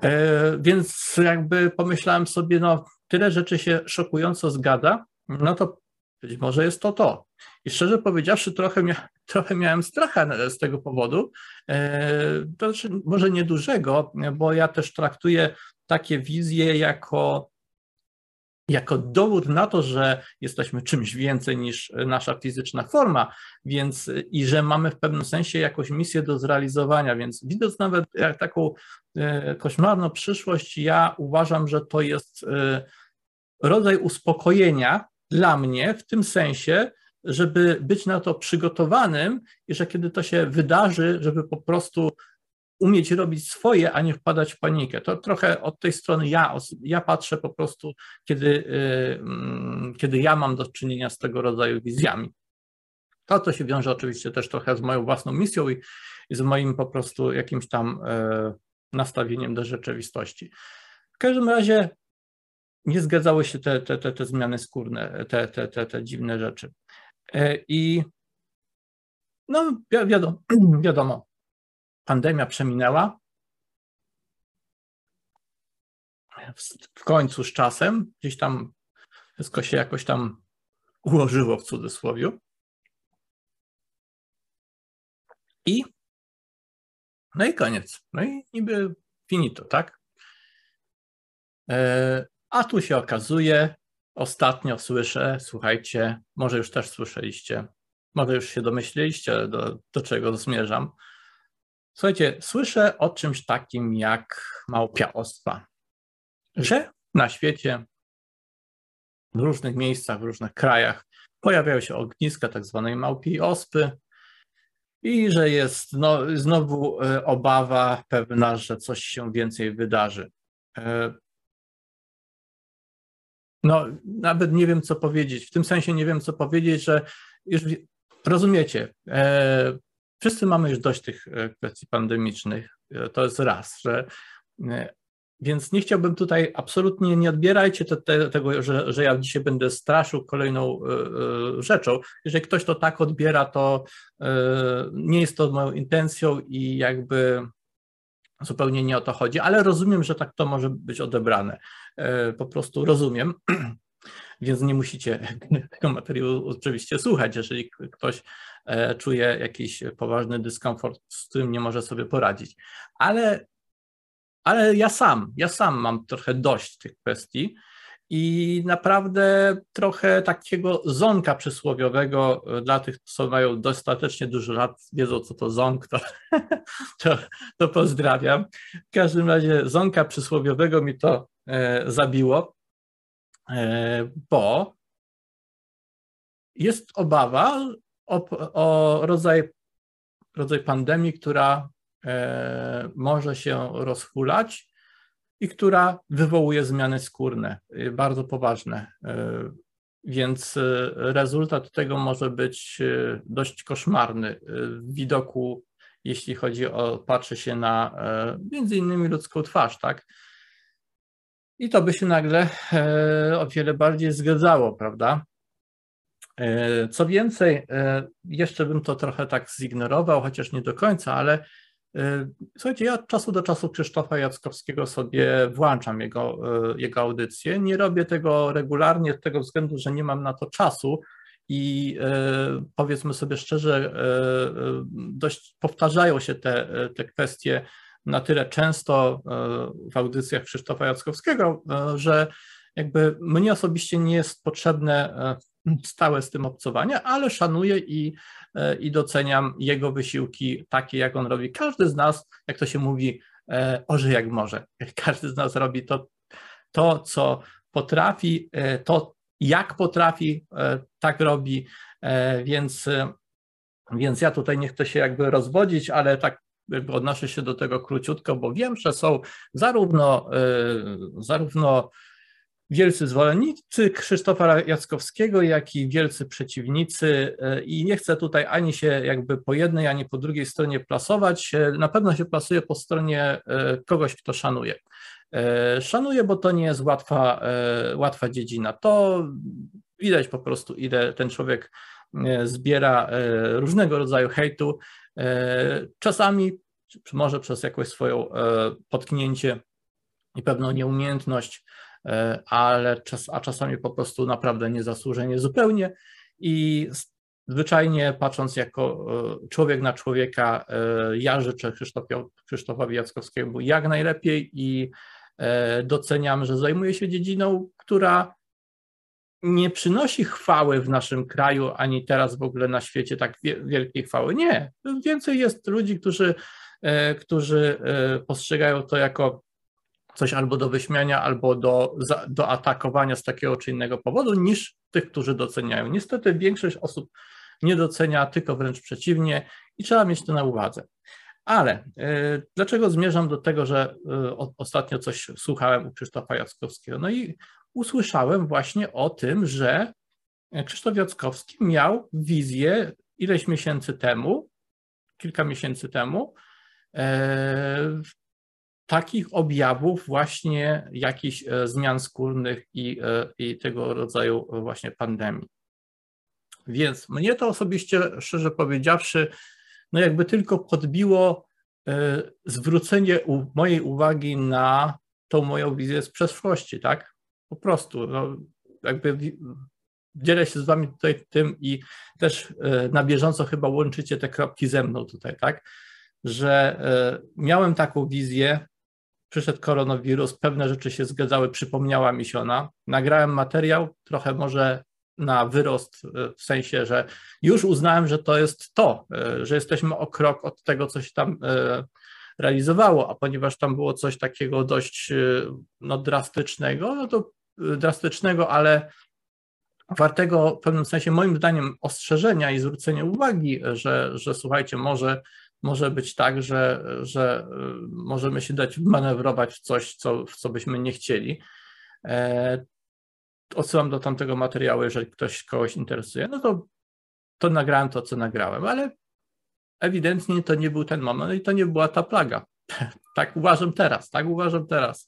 E, 0.02 0.58
więc 0.60 1.16
jakby 1.24 1.70
pomyślałem 1.70 2.26
sobie, 2.26 2.60
no 2.60 2.84
tyle 3.08 3.30
rzeczy 3.30 3.58
się 3.58 3.80
szokująco 3.86 4.50
zgada, 4.50 5.04
no 5.28 5.54
to 5.54 5.78
być 6.28 6.40
może 6.40 6.64
jest 6.64 6.82
to 6.82 6.92
to. 6.92 7.26
I 7.64 7.70
szczerze 7.70 7.98
powiedziawszy, 7.98 8.52
trochę, 8.52 8.82
mia 8.82 9.08
trochę 9.26 9.54
miałem 9.54 9.82
stracha 9.82 10.50
z 10.50 10.58
tego 10.58 10.78
powodu. 10.78 11.32
E, 11.68 12.10
to 12.58 12.72
znaczy, 12.72 12.90
może 13.04 13.30
niedużego, 13.30 14.12
bo 14.32 14.52
ja 14.52 14.68
też 14.68 14.92
traktuję 14.92 15.54
takie 15.87 16.18
wizje 16.18 16.78
jako, 16.78 17.50
jako 18.68 18.98
dowód 18.98 19.48
na 19.48 19.66
to, 19.66 19.82
że 19.82 20.22
jesteśmy 20.40 20.82
czymś 20.82 21.14
więcej 21.14 21.56
niż 21.56 21.92
nasza 22.06 22.38
fizyczna 22.38 22.82
forma, 22.82 23.34
więc 23.64 24.10
i 24.30 24.46
że 24.46 24.62
mamy 24.62 24.90
w 24.90 24.98
pewnym 24.98 25.24
sensie 25.24 25.58
jakąś 25.58 25.90
misję 25.90 26.22
do 26.22 26.38
zrealizowania. 26.38 27.16
Więc 27.16 27.44
widząc 27.46 27.78
nawet 27.78 28.04
jak 28.14 28.38
taką 28.38 28.74
e, 29.16 29.54
koszmarną 29.54 30.10
przyszłość, 30.10 30.78
ja 30.78 31.14
uważam, 31.18 31.68
że 31.68 31.80
to 31.87 32.00
jest 32.00 32.44
e, 32.44 32.84
rodzaj 33.62 33.96
uspokojenia 33.96 35.04
dla 35.30 35.56
mnie 35.56 35.94
w 35.94 36.06
tym 36.06 36.24
sensie, 36.24 36.90
żeby 37.24 37.78
być 37.80 38.06
na 38.06 38.20
to 38.20 38.34
przygotowanym 38.34 39.40
i 39.68 39.74
że 39.74 39.87
kiedy 39.87 40.10
to 40.10 40.22
się 40.22 40.46
wydarzy, 40.46 41.18
żeby 41.20 41.48
po 41.48 41.56
prostu 41.56 42.10
umieć 42.80 43.10
robić 43.10 43.50
swoje, 43.50 43.92
a 43.92 44.00
nie 44.00 44.14
wpadać 44.14 44.52
w 44.52 44.58
panikę. 44.58 45.00
To 45.00 45.16
trochę 45.16 45.62
od 45.62 45.80
tej 45.80 45.92
strony 45.92 46.28
ja, 46.28 46.56
ja 46.80 47.00
patrzę 47.00 47.37
po 47.37 47.50
prostu, 47.50 47.92
kiedy, 48.24 48.46
y, 48.46 49.98
kiedy 49.98 50.18
ja 50.18 50.37
mam 50.37 50.56
do 50.56 50.66
czynienia 50.66 51.10
z 51.10 51.18
tego 51.18 51.42
rodzaju 51.42 51.80
wizjami. 51.80 52.32
To, 53.26 53.40
to 53.40 53.52
się 53.52 53.64
wiąże 53.64 53.90
oczywiście 53.90 54.30
też 54.30 54.48
trochę 54.48 54.76
z 54.76 54.80
moją 54.80 55.04
własną 55.04 55.32
misją 55.32 55.68
i, 55.68 55.80
i 56.30 56.34
z 56.34 56.40
moim 56.40 56.74
po 56.74 56.87
prostu 56.87 57.32
jakimś 57.32 57.68
tam 57.68 58.00
e, 58.06 58.54
nastawieniem 58.92 59.54
do 59.54 59.64
rzeczywistości. 59.64 60.50
W 61.12 61.18
każdym 61.18 61.48
razie 61.48 61.88
nie 62.84 63.00
zgadzały 63.00 63.44
się 63.44 63.58
te, 63.58 63.80
te, 63.80 63.98
te, 63.98 64.12
te 64.12 64.26
zmiany 64.26 64.58
skórne, 64.58 65.24
te, 65.24 65.48
te, 65.48 65.68
te, 65.68 65.86
te 65.86 66.04
dziwne 66.04 66.38
rzeczy. 66.38 66.72
E, 67.32 67.56
I 67.68 68.02
no 69.48 69.80
wiadomo, 69.90 70.42
wiadomo, 70.80 71.26
pandemia 72.04 72.46
przeminęła. 72.46 73.18
W 76.94 77.04
końcu 77.04 77.44
z 77.44 77.52
czasem, 77.52 78.12
gdzieś 78.20 78.36
tam 78.36 78.72
wszystko 79.34 79.62
się 79.62 79.76
jakoś 79.76 80.04
tam 80.04 80.42
ułożyło 81.02 81.56
w 81.56 81.62
cudzysłowie. 81.62 82.30
I 85.66 85.84
no 87.34 87.44
i 87.44 87.54
koniec. 87.54 88.00
No 88.12 88.24
i 88.24 88.46
niby 88.52 88.94
finito, 89.30 89.64
tak? 89.64 90.00
E, 91.70 92.26
a 92.54 92.64
tu 92.64 92.80
się 92.80 92.96
okazuje, 92.96 93.74
ostatnio 94.14 94.78
słyszę, 94.78 95.36
słuchajcie, 95.40 96.20
może 96.36 96.56
już 96.58 96.70
też 96.70 96.88
słyszeliście, 96.88 97.66
może 98.14 98.34
już 98.34 98.48
się 98.48 98.62
domyśleliście, 98.62 99.48
do, 99.48 99.78
do 99.92 100.02
czego 100.02 100.36
zmierzam. 100.36 100.92
Słuchajcie, 101.94 102.36
słyszę 102.40 102.98
o 102.98 103.10
czymś 103.10 103.46
takim 103.46 103.94
jak 103.94 104.50
małpiaostwa, 104.68 105.66
że 106.56 106.90
na 107.14 107.28
świecie, 107.28 107.84
w 109.34 109.40
różnych 109.40 109.76
miejscach, 109.76 110.20
w 110.20 110.24
różnych 110.24 110.54
krajach 110.54 111.06
pojawiają 111.40 111.80
się 111.80 111.96
ogniska 111.96 112.48
tak 112.48 112.64
zwanej 112.64 112.96
małpiej 112.96 113.40
ospy 113.40 113.90
i 115.02 115.30
że 115.30 115.50
jest 115.50 115.92
no, 115.92 116.18
znowu 116.34 117.02
e, 117.02 117.24
obawa 117.24 118.04
pewna, 118.08 118.56
że 118.56 118.76
coś 118.76 119.04
się 119.04 119.32
więcej 119.32 119.74
wydarzy. 119.74 120.30
No, 123.64 123.87
nawet 124.05 124.53
nie 124.53 124.66
wiem, 124.66 124.83
co 124.83 124.96
powiedzieć. 124.96 125.46
W 125.46 125.50
tym 125.50 125.64
sensie 125.64 125.92
nie 125.92 126.07
wiem, 126.07 126.20
co 126.20 126.33
powiedzieć, 126.33 126.85
że 126.85 127.03
już 127.46 127.62
rozumiecie, 128.27 128.94
e, 129.09 129.79
wszyscy 130.20 130.46
mamy 130.46 130.70
już 130.70 130.79
dość 130.79 131.03
tych 131.03 131.29
e, 131.29 131.48
kwestii 131.48 131.87
pandemicznych. 131.87 132.79
E, 132.90 133.09
to 133.09 133.24
jest 133.24 133.38
raz, 133.38 133.81
że 133.81 134.07
e, 134.70 134.94
więc 135.40 135.72
nie 135.72 135.81
chciałbym 135.81 136.14
tutaj 136.14 136.53
absolutnie 136.55 137.16
nie 137.16 137.31
odbierajcie 137.31 137.85
te, 137.85 137.96
te, 137.96 138.31
tego, 138.31 138.62
że, 138.62 138.92
że 138.92 139.05
ja 139.05 139.18
dzisiaj 139.18 139.42
będę 139.42 139.70
straszył 139.70 140.24
kolejną 140.24 140.81
y, 140.85 141.59
y, 141.59 141.62
rzeczą. 141.62 141.98
Jeżeli 142.24 142.44
ktoś 142.44 142.64
to 142.64 142.74
tak 142.74 143.00
odbiera, 143.00 143.44
to 143.44 143.85
y, 144.22 144.27
nie 144.92 145.20
jest 145.20 145.37
to 145.37 145.50
moją 145.50 145.72
intencją 145.72 146.40
i 146.40 146.77
jakby 146.77 147.48
zupełnie 148.40 148.83
nie 148.83 148.96
o 148.96 149.00
to 149.00 149.12
chodzi, 149.12 149.40
ale 149.40 149.62
rozumiem, 149.62 150.03
że 150.03 150.14
tak 150.14 150.35
to 150.35 150.46
może 150.46 150.70
być 150.70 151.00
odebrane. 151.00 151.59
E, 151.96 152.33
po 152.33 152.46
prostu 152.46 152.85
rozumiem, 152.85 153.35
więc 154.40 154.61
nie 154.61 154.74
musicie 154.74 155.38
tego 155.70 155.88
materiału 155.88 156.48
oczywiście 156.48 156.98
słuchać, 156.98 157.37
jeżeli 157.37 157.70
ktoś 157.92 158.22
e, 158.66 158.94
czuje 158.94 159.37
jakiś 159.40 159.85
poważny 159.96 160.38
dyskomfort, 160.38 161.00
z 161.09 161.28
którym 161.28 161.52
nie 161.52 161.61
może 161.61 161.83
sobie 161.83 162.04
poradzić. 162.04 162.57
Ale, 162.98 163.46
ale 164.44 164.74
ja 164.74 164.88
sam, 164.88 165.33
ja 165.37 165.48
sam 165.48 165.78
mam 165.78 166.07
trochę 166.07 166.35
dość 166.35 166.78
tych 166.78 166.96
kwestii 166.96 167.54
i 168.11 168.62
naprawdę 168.66 169.57
trochę 169.72 170.22
takiego 170.22 170.83
zonka 170.85 171.35
przysłowiowego 171.35 172.44
e, 172.46 172.62
dla 172.62 172.80
tych, 172.80 172.98
co 172.98 173.28
mają 173.28 173.61
dostatecznie 173.61 174.26
dużo 174.26 174.52
lat, 174.52 174.88
wiedzą 174.92 175.20
co 175.20 175.35
to 175.35 175.50
ząk, 175.50 175.87
to, 175.88 176.00
to, 177.02 177.18
to 177.57 177.68
pozdrawiam. 177.68 178.44
W 178.74 178.94
każdym 178.94 179.28
razie 179.28 179.62
zonka 179.64 180.04
przysłowiowego 180.04 180.83
mi 180.83 180.98
to 180.98 181.28
zabiło, 181.87 182.54
e, 183.50 184.09
bo 184.30 184.74
jest 186.54 186.90
obawa 186.94 187.68
o, 188.07 188.28
o 188.52 189.07
rodzaj, 189.07 189.48
rodzaj 190.37 190.61
pandemii, 190.61 191.12
która 191.12 191.68
e, 192.07 192.90
może 192.96 193.37
się 193.37 193.70
rozhulać 193.72 194.68
i 195.40 195.48
która 195.48 195.98
wywołuje 196.11 196.64
zmiany 196.64 196.98
skórne, 196.98 197.59
bardzo 197.92 198.24
poważne. 198.24 198.92
Więc 200.04 200.59
rezultat 200.94 201.70
tego 201.70 201.98
może 201.98 202.30
być 202.30 202.83
dość 203.24 203.62
koszmarny 203.62 204.40
w 204.42 204.94
widoku, 204.94 205.64
jeśli 206.04 206.35
chodzi 206.35 206.66
o, 206.66 206.98
patrzy 206.98 207.37
się 207.37 207.57
na 207.57 207.96
między 208.52 208.76
innymi 208.76 209.09
ludzką 209.09 209.42
twarz, 209.42 209.78
tak? 209.78 210.07
I 211.58 211.68
to 211.68 211.82
by 211.82 211.92
się 211.92 212.06
nagle 212.06 212.48
o 213.38 213.46
wiele 213.46 213.74
bardziej 213.74 214.12
zgadzało, 214.12 214.72
prawda? 214.72 215.24
Co 216.90 217.06
więcej, 217.06 217.66
jeszcze 218.24 218.66
bym 218.66 218.80
to 218.80 218.96
trochę 218.96 219.26
tak 219.26 219.50
zignorował, 219.60 220.22
chociaż 220.22 220.52
nie 220.52 220.62
do 220.62 220.74
końca, 220.74 221.14
ale 221.14 221.44
Słuchajcie, 222.58 222.84
ja 222.84 222.94
od 222.94 223.06
czasu 223.06 223.32
do 223.32 223.42
czasu 223.42 223.68
Krzysztofa 223.68 224.18
Jackowskiego 224.18 224.86
sobie 224.86 225.50
włączam 225.52 226.00
jego, 226.00 226.38
jego 226.76 227.00
audycję. 227.00 227.58
Nie 227.58 227.76
robię 227.76 228.04
tego 228.04 228.52
regularnie 228.52 229.14
z 229.14 229.20
tego 229.20 229.40
względu, 229.40 229.78
że 229.78 229.92
nie 229.92 230.04
mam 230.04 230.22
na 230.22 230.34
to 230.34 230.46
czasu 230.46 231.00
i 231.48 231.98
powiedzmy 232.76 233.14
sobie 233.14 233.36
szczerze, 233.36 233.94
dość 234.92 235.56
powtarzają 235.60 236.20
się 236.20 236.34
te, 236.34 236.68
te 236.96 237.04
kwestie 237.04 237.66
na 238.06 238.20
tyle 238.20 238.46
często 238.46 239.22
w 239.92 239.96
audycjach 239.96 240.42
Krzysztofa 240.42 240.86
Jackowskiego, 240.86 241.62
że 241.94 242.26
jakby 242.76 243.16
mnie 243.20 243.52
osobiście 243.52 243.98
nie 243.98 244.14
jest 244.14 244.44
potrzebne 244.44 245.14
stałe 245.84 246.22
z 246.22 246.30
tym 246.30 246.46
obcowanie, 246.46 247.02
ale 247.02 247.30
szanuję 247.30 247.78
i, 247.78 248.14
e, 248.54 248.74
i 248.74 248.90
doceniam 248.90 249.54
jego 249.58 249.92
wysiłki 249.92 250.66
takie, 250.68 250.98
jak 250.98 251.16
on 251.16 251.26
robi. 251.26 251.52
Każdy 251.52 251.88
z 251.88 251.94
nas, 251.94 252.28
jak 252.48 252.58
to 252.58 252.66
się 252.66 252.78
mówi, 252.78 253.20
e, 253.50 253.84
oży 253.88 254.12
jak 254.12 254.28
może. 254.28 254.64
Każdy 255.04 255.28
z 255.28 255.36
nas 255.36 255.56
robi 255.56 255.84
to, 255.84 256.08
to 256.72 256.98
co 256.98 257.40
potrafi, 257.70 258.48
e, 258.52 258.78
to 258.78 259.14
jak 259.40 259.76
potrafi, 259.76 260.46
tak 260.98 261.20
robi, 261.20 261.66
więc, 262.44 262.88
więc 263.92 264.20
ja 264.20 264.30
tutaj 264.30 264.58
nie 264.58 264.68
chcę 264.68 264.86
się 264.86 264.98
jakby 264.98 265.30
rozwodzić, 265.30 265.90
ale 265.90 266.18
tak 266.18 266.43
odnoszę 266.92 267.29
się 267.29 267.42
do 267.42 267.55
tego 267.55 267.81
króciutko, 267.81 268.37
bo 268.37 268.53
wiem, 268.53 268.77
że 268.77 268.92
są 268.92 269.20
zarówno, 269.55 270.31
zarówno 271.18 271.90
wielcy 272.70 273.07
zwolennicy 273.07 273.90
Krzysztofa 273.90 274.61
Jackowskiego, 274.61 275.42
jak 275.42 275.74
i 275.74 275.88
wielcy 275.88 276.27
przeciwnicy 276.27 277.37
e, 277.38 277.62
i 277.62 277.85
nie 277.85 277.96
chcę 277.96 278.16
tutaj 278.16 278.46
ani 278.48 278.72
się 278.72 278.87
jakby 278.87 279.38
po 279.38 279.55
jednej, 279.55 279.87
ani 279.87 280.09
po 280.09 280.18
drugiej 280.18 280.46
stronie 280.46 280.81
plasować. 280.81 281.55
E, 281.55 281.72
na 281.72 281.88
pewno 281.88 282.16
się 282.16 282.24
plasuję 282.24 282.62
po 282.62 282.74
stronie 282.74 283.40
kogoś, 283.87 284.16
kto 284.16 284.33
szanuje. 284.33 284.74
Szanuję, 285.81 286.24
bo 286.24 286.37
to 286.37 286.50
nie 286.50 286.64
jest 286.64 286.81
łatwa, 286.81 287.40
łatwa 287.96 288.29
dziedzina. 288.29 288.72
To 288.72 289.24
widać 289.98 290.29
po 290.29 290.38
prostu, 290.38 290.74
ile 290.74 291.12
ten 291.12 291.31
człowiek 291.31 291.70
zbiera 292.44 293.11
różnego 293.53 293.98
rodzaju 293.98 294.29
hejtu. 294.29 294.79
Czasami, 295.98 296.53
czy 297.05 297.16
może 297.16 297.40
przez 297.40 297.62
jakąś 297.62 297.88
swoją 297.88 298.29
potknięcie 298.88 299.61
i 300.37 300.42
pewną 300.42 300.70
nieumiejętność 300.70 301.64
E, 302.07 302.42
ale 302.46 303.00
czas, 303.00 303.29
a 303.33 303.40
czasami 303.40 303.79
po 303.79 303.90
prostu 303.90 304.27
naprawdę 304.27 304.70
niezasłużenie 304.70 305.38
zupełnie. 305.38 305.94
I 306.38 306.88
zwyczajnie 307.48 308.16
patrząc 308.18 308.57
jako 308.57 309.07
e, 309.44 309.48
człowiek 309.48 309.83
na 309.83 309.92
człowieka, 309.92 310.64
e, 310.68 311.16
ja 311.16 311.40
życzę 311.40 311.72
Krzysztofowi 312.46 312.96
Jackowskiemu 312.96 313.61
jak 313.61 313.88
najlepiej 313.88 314.50
i 314.53 314.90
doceniam, 315.85 316.44
że 316.44 316.59
zajmuje 316.59 316.94
się 316.94 317.09
dziedziną, 317.09 317.68
która 317.77 318.35
nie 319.44 319.70
przynosi 319.70 320.24
chwały 320.24 320.80
w 320.80 320.88
naszym 320.88 321.26
kraju, 321.26 321.70
ani 321.76 322.04
teraz 322.04 322.38
w 322.38 322.42
ogóle 322.42 322.68
na 322.68 322.80
świecie 322.80 323.16
tak 323.16 323.38
wielkiej 323.64 324.02
chwały. 324.02 324.35
Nie. 324.35 324.72
Więcej 325.04 325.38
jest 325.38 325.66
ludzi, 325.66 326.00
którzy, 326.00 326.35
którzy 327.20 327.78
postrzegają 328.28 328.83
to 328.83 328.96
jako 328.96 329.42
coś 330.14 330.33
albo 330.33 330.57
do 330.57 330.68
wyśmiania, 330.68 331.22
albo 331.22 331.54
do, 331.54 331.96
do 332.28 332.48
atakowania 332.48 333.16
z 333.16 333.22
takiego 333.22 333.57
czy 333.57 333.70
innego 333.70 333.98
powodu, 333.98 334.35
niż 334.35 334.74
tych, 334.90 335.11
którzy 335.11 335.35
doceniają. 335.35 335.88
Niestety 335.88 336.35
większość 336.35 336.76
osób 336.76 337.11
nie 337.62 337.76
docenia, 337.76 338.26
tylko 338.26 338.57
wręcz 338.57 338.80
przeciwnie 338.80 339.48
i 339.78 339.85
trzeba 339.85 340.04
mieć 340.04 340.26
to 340.26 340.33
na 340.33 340.44
uwadze. 340.44 340.83
Ale 341.44 341.85
y, 341.85 342.46
dlaczego 342.57 342.90
zmierzam 342.90 343.28
do 343.28 343.37
tego, 343.37 343.66
że 343.66 343.94
ostatnio 344.59 344.98
coś 344.98 345.30
słuchałem 345.37 345.87
u 345.87 345.92
Krzysztofa 345.92 346.37
Jackowskiego? 346.37 346.98
No 346.98 347.11
i 347.11 347.37
usłyszałem 347.74 348.46
właśnie 348.46 348.92
o 348.92 349.10
tym, 349.10 349.46
że 349.46 349.92
Krzysztof 350.66 350.96
Jackowski 350.96 351.56
miał 351.60 352.08
wizję 352.12 352.92
ileś 353.18 353.48
miesięcy 353.48 353.94
temu, 353.94 354.48
kilka 355.16 355.44
miesięcy 355.44 355.88
temu, 355.88 356.34
e, 356.94 358.02
takich 358.87 359.34
objawów 359.34 360.06
właśnie 360.06 360.88
jakichś 360.92 361.44
e, 361.48 361.68
zmian 361.68 362.00
skórnych 362.00 362.66
i, 362.74 363.00
e, 363.02 363.32
i 363.38 363.58
tego 363.58 363.94
rodzaju 363.94 364.46
właśnie 364.62 364.90
pandemii. 364.90 365.48
Więc 366.66 367.08
mnie 367.08 367.34
to 367.34 367.48
osobiście, 367.48 368.00
szczerze 368.20 368.50
powiedziawszy, 368.50 369.32
no 369.92 370.00
jakby 370.00 370.24
tylko 370.24 370.58
podbiło 370.58 371.46
e, 371.88 372.22
zwrócenie 372.44 373.20
mojej 373.54 373.80
uwagi 373.80 374.37
na 374.37 374.98
tą 375.28 375.44
moją 375.44 375.76
wizję 375.76 376.02
z 376.02 376.10
przeszłości, 376.10 376.80
tak? 376.80 377.13
Po 377.48 377.57
prostu, 377.57 378.07
no, 378.07 378.37
jakby 378.83 379.18
dzielę 380.14 380.46
się 380.46 380.61
z 380.61 380.64
wami 380.64 380.88
tutaj 380.88 381.24
tym 381.30 381.57
i 381.61 381.80
też 382.18 382.54
na 382.92 383.04
bieżąco 383.04 383.44
chyba 383.44 383.68
łączycie 383.68 384.16
te 384.16 384.28
kropki 384.28 384.66
ze 384.66 384.85
mną 384.85 385.04
tutaj, 385.04 385.37
tak? 385.40 385.64
Że 386.24 386.80
miałem 387.37 387.74
taką 387.74 388.07
wizję, 388.07 388.66
przyszedł 389.28 389.61
koronawirus, 389.61 390.38
pewne 390.38 390.68
rzeczy 390.68 390.90
się 390.90 391.04
zgadzały, 391.04 391.48
przypomniała 391.48 392.12
mi 392.12 392.24
się 392.24 392.40
ona. 392.40 392.68
Nagrałem 392.87 393.30
materiał, 393.30 393.88
trochę 394.04 394.35
może 394.35 394.85
na 395.18 395.46
wyrost, 395.46 396.02
e, 396.04 396.33
w 396.37 396.42
sensie, 396.42 396.87
że 396.87 397.04
już 397.42 397.64
uznałem, 397.64 398.07
że 398.07 398.18
to 398.18 398.38
jest 398.38 398.74
to, 398.74 399.07
e, 399.14 399.46
że 399.46 399.54
jesteśmy 399.54 399.96
o 399.96 400.07
krok 400.07 400.44
od 400.44 400.62
tego, 400.62 400.87
co 400.87 401.02
się 401.02 401.11
tam 401.14 401.38
e, 401.42 401.85
realizowało, 402.38 403.10
a 403.10 403.14
ponieważ 403.14 403.58
tam 403.58 403.74
było 403.74 403.94
coś 403.94 404.18
takiego 404.18 404.64
dość 404.64 405.12
no, 405.80 405.98
drastycznego, 405.98 406.94
no 406.94 407.08
to 407.08 407.30
drastycznego, 407.58 408.50
ale 408.50 408.92
wartego 409.98 410.56
w 410.56 410.60
pewnym 410.60 410.84
sensie, 410.84 411.10
moim 411.10 411.36
zdaniem, 411.36 411.74
ostrzeżenia 411.80 412.50
i 412.50 412.58
zwrócenia 412.58 413.04
uwagi, 413.04 413.60
że, 413.72 414.18
że 414.18 414.34
słuchajcie, 414.34 414.76
może 414.76 415.22
może 415.64 415.90
być 415.90 416.14
tak, 416.14 416.42
że, 416.42 416.84
że 417.02 417.46
y, 417.50 417.86
możemy 417.90 418.40
się 418.40 418.54
dać 418.54 418.78
manewrować 418.78 419.54
w 419.54 419.60
coś, 419.60 419.96
co, 419.96 420.24
w 420.26 420.36
co 420.36 420.48
byśmy 420.48 420.78
nie 420.78 420.92
chcieli. 420.92 421.40
E, 422.04 422.64
odsyłam 423.54 423.90
do 423.90 423.98
tamtego 423.98 424.36
materiału, 424.36 424.82
jeżeli 424.82 425.06
ktoś 425.06 425.44
kogoś 425.44 425.76
interesuje, 425.76 426.28
no 426.28 426.38
to, 426.38 426.66
to 427.38 427.50
nagrałem 427.50 427.88
to, 427.88 428.02
co 428.02 428.16
nagrałem, 428.16 428.66
ale 428.66 428.90
ewidentnie 429.84 430.42
to 430.42 430.54
nie 430.54 430.70
był 430.70 430.84
ten 430.84 431.00
moment 431.00 431.34
i 431.34 431.40
to 431.40 431.52
nie 431.52 431.66
była 431.66 431.88
ta 431.88 432.02
plaga. 432.02 432.44
tak 433.16 433.36
uważam 433.36 433.72
teraz, 433.72 434.10
tak 434.10 434.26
uważam 434.26 434.66
teraz. 434.66 435.06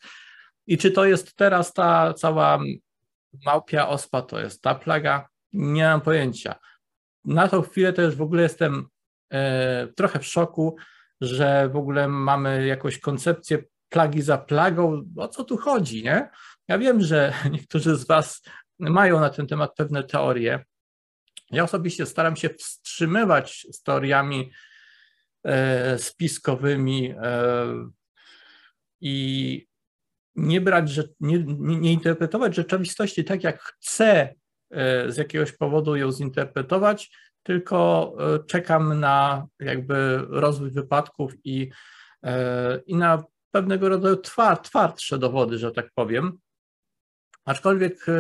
I 0.67 0.79
czy 0.79 0.91
to 0.91 1.05
jest 1.05 1.37
teraz 1.37 1.73
ta 1.73 2.15
cała 2.15 2.59
małpia 3.45 3.89
ospa, 3.89 4.23
to 4.23 4.41
jest 4.41 4.63
ta 4.63 4.75
plaga? 4.75 5.29
Nie 5.53 5.85
mam 5.85 6.01
pojęcia. 6.01 6.55
Na 7.25 7.49
tą 7.49 7.63
chwilę 7.63 7.93
już 7.99 8.17
w 8.17 8.23
ogóle 8.23 8.43
jestem 8.43 8.89
E, 9.33 9.87
trochę 9.87 10.19
w 10.19 10.27
szoku, 10.27 10.77
że 11.21 11.69
w 11.69 11.77
ogóle 11.77 12.09
mamy 12.09 12.67
jakąś 12.67 12.99
koncepcję 12.99 13.59
plagi 13.89 14.23
za 14.23 14.39
plagą. 14.39 15.03
O 15.17 15.29
co 15.29 15.45
tu 15.45 15.57
chodzi, 15.57 16.05
nie? 16.05 16.31
Ja 16.69 16.79
wiem, 16.79 17.01
że 17.01 17.33
niektórzy 17.53 17.97
z 17.97 18.07
Was 18.07 18.43
mają 18.79 19.21
na 19.21 19.31
ten 19.31 19.47
temat 19.47 19.75
pewne 19.77 20.05
teorie. 20.05 20.65
Ja 21.51 21.65
osobiście 21.65 22.07
staram 22.07 22.37
się 22.37 22.49
wstrzymywać 22.49 23.67
z 23.73 23.83
teoriami 23.83 24.51
e, 25.45 25.99
spiskowymi 25.99 27.15
e, 27.23 27.67
i 29.01 29.67
nie 30.35 30.61
brać, 30.61 30.91
że, 30.91 31.05
nie, 31.21 31.45
nie, 31.59 31.93
interpretować 31.93 32.55
rzeczywistości 32.55 33.25
tak, 33.25 33.45
jak 33.45 33.63
chcę 33.63 34.35
z 35.09 35.17
jakiegoś 35.17 35.53
powodu 35.53 35.97
ją 35.97 36.13
zinterpretować, 36.13 37.11
tylko 37.47 38.13
e, 38.19 38.45
czekam 38.45 39.01
na 39.01 39.47
jakby 39.61 40.27
rozwój 40.29 40.71
wypadków 40.71 41.33
i, 41.45 41.71
e, 42.23 42.81
i 42.87 42.95
na 42.97 43.25
pewnego 43.51 43.89
rodzaju 43.89 44.17
twardsze 44.63 45.19
dowody, 45.19 45.59
że 45.59 45.73
tak 45.73 45.91
powiem. 45.95 46.39
Aczkolwiek 47.45 48.09
e, 48.09 48.13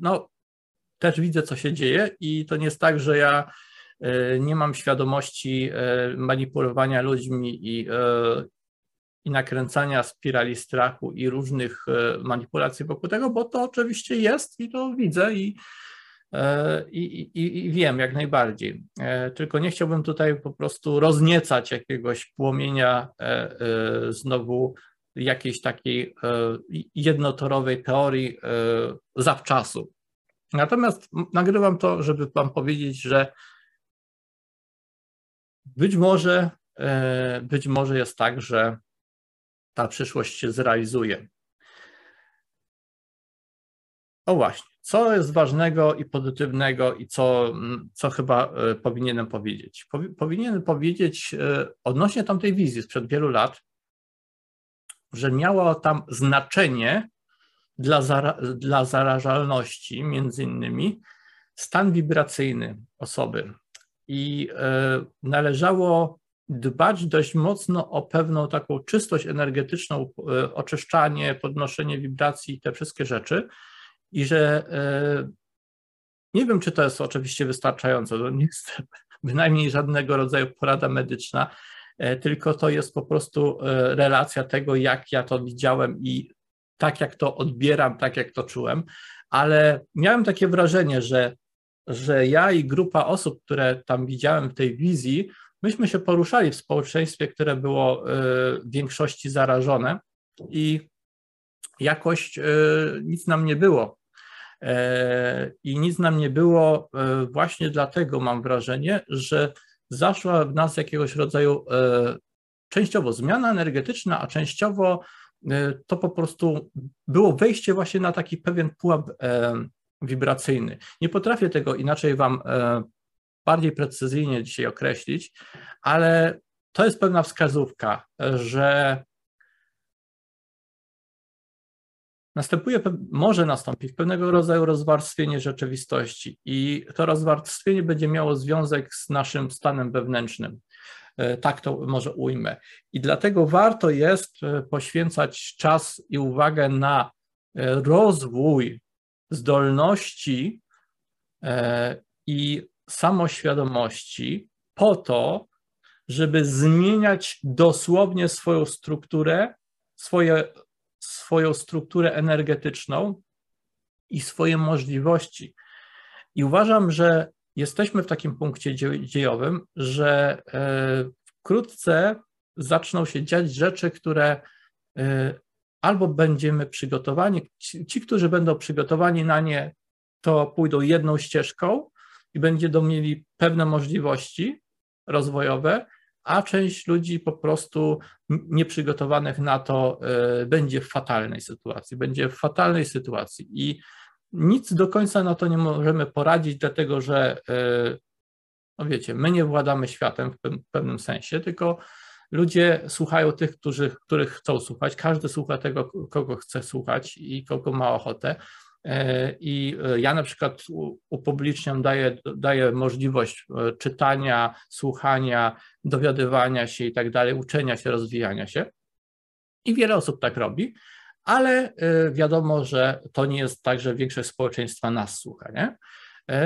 no, 0.00 0.28
też 0.98 1.20
widzę, 1.20 1.42
co 1.42 1.56
się 1.56 1.72
dzieje 1.72 2.10
i 2.20 2.46
to 2.46 2.56
nie 2.56 2.64
jest 2.64 2.80
tak, 2.80 3.00
że 3.00 3.18
ja 3.18 3.50
nie 4.40 4.56
mam 4.56 4.74
świadomości 4.74 5.70
manipulowania 6.16 7.02
ludźmi 7.02 7.68
i, 7.68 7.88
i 9.24 9.30
nakręcania 9.30 10.02
spirali 10.02 10.56
strachu 10.56 11.12
i 11.12 11.28
różnych 11.30 11.86
manipulacji 12.22 12.86
wokół 12.86 13.08
tego, 13.08 13.30
bo 13.30 13.44
to 13.44 13.62
oczywiście 13.62 14.16
jest 14.16 14.60
i 14.60 14.68
to 14.68 14.94
widzę 14.96 15.34
i, 15.34 15.56
E, 16.36 16.84
I, 16.90 17.20
i, 17.34 17.66
I, 17.66 17.70
wiem 17.70 17.98
jak 17.98 18.14
najbardziej. 18.14 18.82
E, 19.00 19.30
tylko 19.30 19.58
nie 19.58 19.70
chciałbym 19.70 20.02
tutaj 20.02 20.40
po 20.40 20.50
prostu 20.50 21.00
rozniecać 21.00 21.70
jakiegoś 21.70 22.32
płomienia 22.36 23.08
e, 23.20 23.56
znowu 24.08 24.74
jakiejś 25.16 25.60
takiej 25.60 26.14
jednotorowej 26.94 27.82
teorii 27.82 28.38
zawczasu. 29.16 29.92
Natomiast 30.52 31.08
nagrywam 31.32 31.78
to, 31.78 32.02
żeby 32.02 32.26
Wam 32.34 32.50
powiedzieć, 32.50 33.02
że 33.02 33.32
być 35.64 35.96
może 35.96 36.50
e, 36.78 37.40
być 37.40 37.66
może 37.66 37.98
jest 37.98 38.18
tak, 38.18 38.40
że 38.40 38.78
ta 39.74 39.88
przyszłość 39.88 40.38
się 40.38 40.52
zrealizuje. 40.52 41.28
O 44.26 44.34
właśnie, 44.34 44.76
co 44.80 45.16
jest 45.16 45.32
ważnego 45.32 45.94
i 45.94 46.04
pozytywnego 46.04 46.94
i 46.94 47.06
co, 47.06 47.54
co 47.92 48.10
chyba 48.10 48.52
e, 48.52 48.74
powinienem 48.74 49.26
powiedzieć? 49.26 49.86
Powinienem 50.18 50.62
powiedzieć 50.62 51.34
odnośnie 51.84 52.24
tamtej 52.24 52.54
wizji 52.54 52.82
sprzed 52.82 53.06
wielu 53.06 53.28
lat, 53.28 53.62
że 55.12 55.32
miało 55.32 55.74
tam 55.74 56.02
znaczenie 56.08 57.08
dla, 57.78 58.02
zara 58.02 58.38
dla 58.54 58.84
zarażalności, 58.84 60.02
między 60.02 60.42
innymi, 60.42 61.00
stan 61.54 61.92
wibracyjny 61.92 62.76
osoby. 62.98 63.52
I 64.08 64.48
e, 64.54 65.04
należało 65.22 66.18
dbać 66.48 67.06
dość 67.06 67.34
mocno 67.34 67.90
o 67.90 68.02
pewną 68.02 68.48
taką 68.48 68.78
czystość 68.78 69.26
energetyczną, 69.26 70.12
e, 70.18 70.54
oczyszczanie, 70.54 71.34
podnoszenie 71.34 71.98
wibracji, 71.98 72.60
te 72.60 72.72
wszystkie 72.72 73.04
rzeczy. 73.04 73.48
I 74.12 74.24
że 74.24 74.64
e, 74.70 75.28
nie 76.34 76.46
wiem, 76.46 76.60
czy 76.60 76.72
to 76.72 76.82
jest 76.82 77.00
oczywiście 77.00 77.46
wystarczające, 77.46 78.18
to 78.18 78.30
nie 78.30 78.44
jest 78.44 78.82
bynajmniej 79.24 79.70
żadnego 79.70 80.16
rodzaju 80.16 80.46
porada 80.46 80.88
medyczna, 80.88 81.50
tylko 82.20 82.54
to 82.54 82.68
jest 82.68 82.94
po 82.94 83.02
prostu 83.02 83.58
relacja 83.94 84.44
tego, 84.44 84.76
jak 84.76 85.12
ja 85.12 85.22
to 85.22 85.44
widziałem 85.44 86.02
i 86.02 86.35
tak, 86.76 87.00
jak 87.00 87.14
to 87.14 87.36
odbieram, 87.36 87.98
tak, 87.98 88.16
jak 88.16 88.32
to 88.32 88.42
czułem. 88.42 88.84
Ale 89.30 89.80
miałem 89.94 90.24
takie 90.24 90.48
wrażenie, 90.48 91.02
że 91.02 91.36
że 91.86 92.26
ja 92.26 92.52
i 92.52 92.64
grupa 92.64 93.04
osób, 93.04 93.42
które 93.44 93.82
tam 93.86 94.06
widziałem 94.06 94.48
w 94.48 94.54
tej 94.54 94.76
wizji, 94.76 95.30
myśmy 95.62 95.88
się 95.88 95.98
poruszali 95.98 96.50
w 96.50 96.56
społeczeństwie, 96.56 97.28
które 97.28 97.56
było 97.56 98.10
e, 98.10 98.14
w 98.58 98.70
większości 98.70 99.30
zarażone 99.30 100.00
i 100.48 100.88
jakoś 101.80 102.38
e, 102.38 102.42
nic 103.02 103.26
nam 103.26 103.44
nie 103.44 103.56
było. 103.56 103.98
E, 104.62 105.52
I 105.64 105.78
nic 105.78 105.98
nam 105.98 106.18
nie 106.18 106.30
było 106.30 106.90
właśnie 107.30 107.70
dlatego, 107.70 108.20
mam 108.20 108.42
wrażenie, 108.42 109.00
że 109.08 109.52
zaszła 109.90 110.44
w 110.44 110.54
nas 110.54 110.76
jakiegoś 110.76 111.16
rodzaju 111.16 111.64
częściowo 112.68 113.12
zmiana 113.12 113.50
energetyczna, 113.50 114.20
a 114.20 114.26
częściowo 114.26 115.00
to 115.86 115.96
po 115.96 116.10
prostu 116.10 116.70
było 117.08 117.36
wejście 117.36 117.74
właśnie 117.74 118.00
na 118.00 118.12
taki 118.12 118.36
pewien 118.36 118.70
pułap 118.78 119.10
wibracyjny. 120.02 120.78
Nie 121.00 121.08
potrafię 121.08 121.48
tego 121.48 121.74
inaczej 121.74 122.16
Wam 122.16 122.42
e, 122.44 122.82
bardziej 123.46 123.72
precyzyjnie 123.72 124.42
dzisiaj 124.42 124.66
określić, 124.66 125.32
ale 125.82 126.40
to 126.72 126.84
jest 126.84 127.00
pewna 127.00 127.22
wskazówka, 127.22 128.06
że 128.34 129.04
następuje, 132.36 132.80
może 133.12 133.46
nastąpić 133.46 133.92
pewnego 133.92 134.30
rodzaju 134.30 134.64
rozwarstwienie 134.64 135.40
rzeczywistości 135.40 136.38
i 136.44 136.86
to 136.94 137.06
rozwarstwienie 137.06 137.82
będzie 137.82 138.08
miało 138.08 138.36
związek 138.36 138.94
z 138.94 139.10
naszym 139.10 139.50
stanem 139.50 139.92
wewnętrznym. 139.92 140.60
E, 141.16 141.36
tak 141.36 141.60
to 141.60 141.76
może 141.86 142.12
ujmę. 142.12 142.56
I 142.92 143.00
dlatego 143.00 143.46
warto 143.46 143.90
jest 143.90 144.42
e, 144.42 144.62
poświęcać 144.62 145.56
czas 145.56 146.02
i 146.08 146.18
uwagę 146.18 146.68
na 146.68 147.10
rozwój 147.58 148.80
zdolności 149.30 150.60
e, 151.42 151.96
i 152.26 152.62
samoświadomości 152.90 154.48
po 154.74 154.96
to, 154.96 155.46
żeby 156.08 156.44
zmieniać 156.44 157.40
dosłownie 157.44 158.28
swoją 158.28 158.64
strukturę, 158.64 159.54
swoje, 159.94 160.44
swoją 161.00 161.54
strukturę 161.54 162.12
energetyczną 162.12 163.22
i 164.10 164.20
swoje 164.20 164.56
możliwości. 164.56 165.54
I 166.34 166.44
uważam, 166.44 166.90
że 166.90 167.32
jesteśmy 167.56 168.02
w 168.02 168.06
takim 168.06 168.36
punkcie 168.36 168.74
dziejowym, 169.00 169.66
że 169.76 170.42
e, 170.54 171.10
wkrótce 171.24 172.16
zaczną 172.56 173.04
się 173.04 173.22
dziać 173.24 173.54
rzeczy, 173.54 173.90
które 173.90 174.40
e, 174.98 175.34
albo 175.82 176.08
będziemy 176.08 176.66
przygotowani, 176.66 177.50
ci, 177.58 178.00
którzy 178.00 178.28
będą 178.28 178.58
przygotowani 178.58 179.24
na 179.24 179.40
nie, 179.40 179.74
to 180.20 180.46
pójdą 180.46 180.80
jedną 180.80 181.18
ścieżką 181.18 181.90
i 182.34 182.40
będą 182.40 182.82
mieli 182.82 183.24
pewne 183.36 183.66
możliwości 183.66 184.60
rozwojowe, 185.06 185.86
a 186.24 186.42
część 186.42 186.86
ludzi 186.86 187.20
po 187.20 187.32
prostu 187.32 187.98
nieprzygotowanych 188.28 189.38
na 189.38 189.58
to 189.58 190.00
y, 190.42 190.46
będzie 190.46 190.80
w 190.80 190.88
fatalnej 190.88 191.40
sytuacji, 191.40 191.96
będzie 191.96 192.28
w 192.28 192.34
fatalnej 192.34 192.84
sytuacji. 192.84 193.48
I 193.52 193.80
nic 194.36 194.74
do 194.74 194.88
końca 194.88 195.22
na 195.22 195.34
to 195.34 195.46
nie 195.46 195.58
możemy 195.58 196.06
poradzić, 196.06 196.56
dlatego 196.56 197.00
że, 197.00 197.38
y, 197.48 197.98
no 198.78 198.84
wiecie, 198.84 199.14
my 199.14 199.30
nie 199.30 199.44
władamy 199.44 199.88
światem 199.88 200.32
w 200.32 200.70
pewnym 200.70 200.98
sensie, 200.98 201.40
tylko 201.40 201.78
ludzie 202.30 202.80
słuchają 202.88 203.32
tych, 203.32 203.58
którzy, 203.58 203.96
których 204.02 204.32
chcą 204.32 204.60
słuchać. 204.60 204.96
Każdy 204.96 205.28
słucha 205.28 205.58
tego, 205.58 205.90
kogo 206.10 206.36
chce 206.36 206.62
słuchać 206.62 207.16
i 207.16 207.44
kogo 207.44 207.72
ma 207.72 207.90
ochotę. 207.90 208.36
E, 208.84 209.32
I 209.40 209.76
e, 209.84 210.00
ja 210.00 210.14
na 210.14 210.22
przykład 210.22 210.62
upubliczniam, 211.10 211.82
daję, 211.82 212.18
daję 212.36 212.72
możliwość 212.72 213.46
e, 213.50 213.72
czytania, 213.72 214.54
słuchania, 214.68 215.56
dowiadywania 215.84 216.66
się 216.66 216.84
i 216.84 216.92
tak 216.92 217.10
dalej, 217.10 217.34
uczenia 217.34 217.76
się, 217.76 217.90
rozwijania 217.90 218.46
się. 218.46 218.66
I 219.64 219.74
wiele 219.74 219.96
osób 219.96 220.20
tak 220.20 220.36
robi, 220.36 220.74
ale 221.26 221.72
wiadomo, 222.12 222.64
że 222.64 223.00
to 223.12 223.26
nie 223.26 223.38
jest 223.38 223.62
tak, 223.62 223.80
że 223.80 223.94
większość 223.94 224.28
społeczeństwa 224.28 224.90
nas 224.90 225.18
słucha. 225.18 225.50
Nie? 225.54 225.76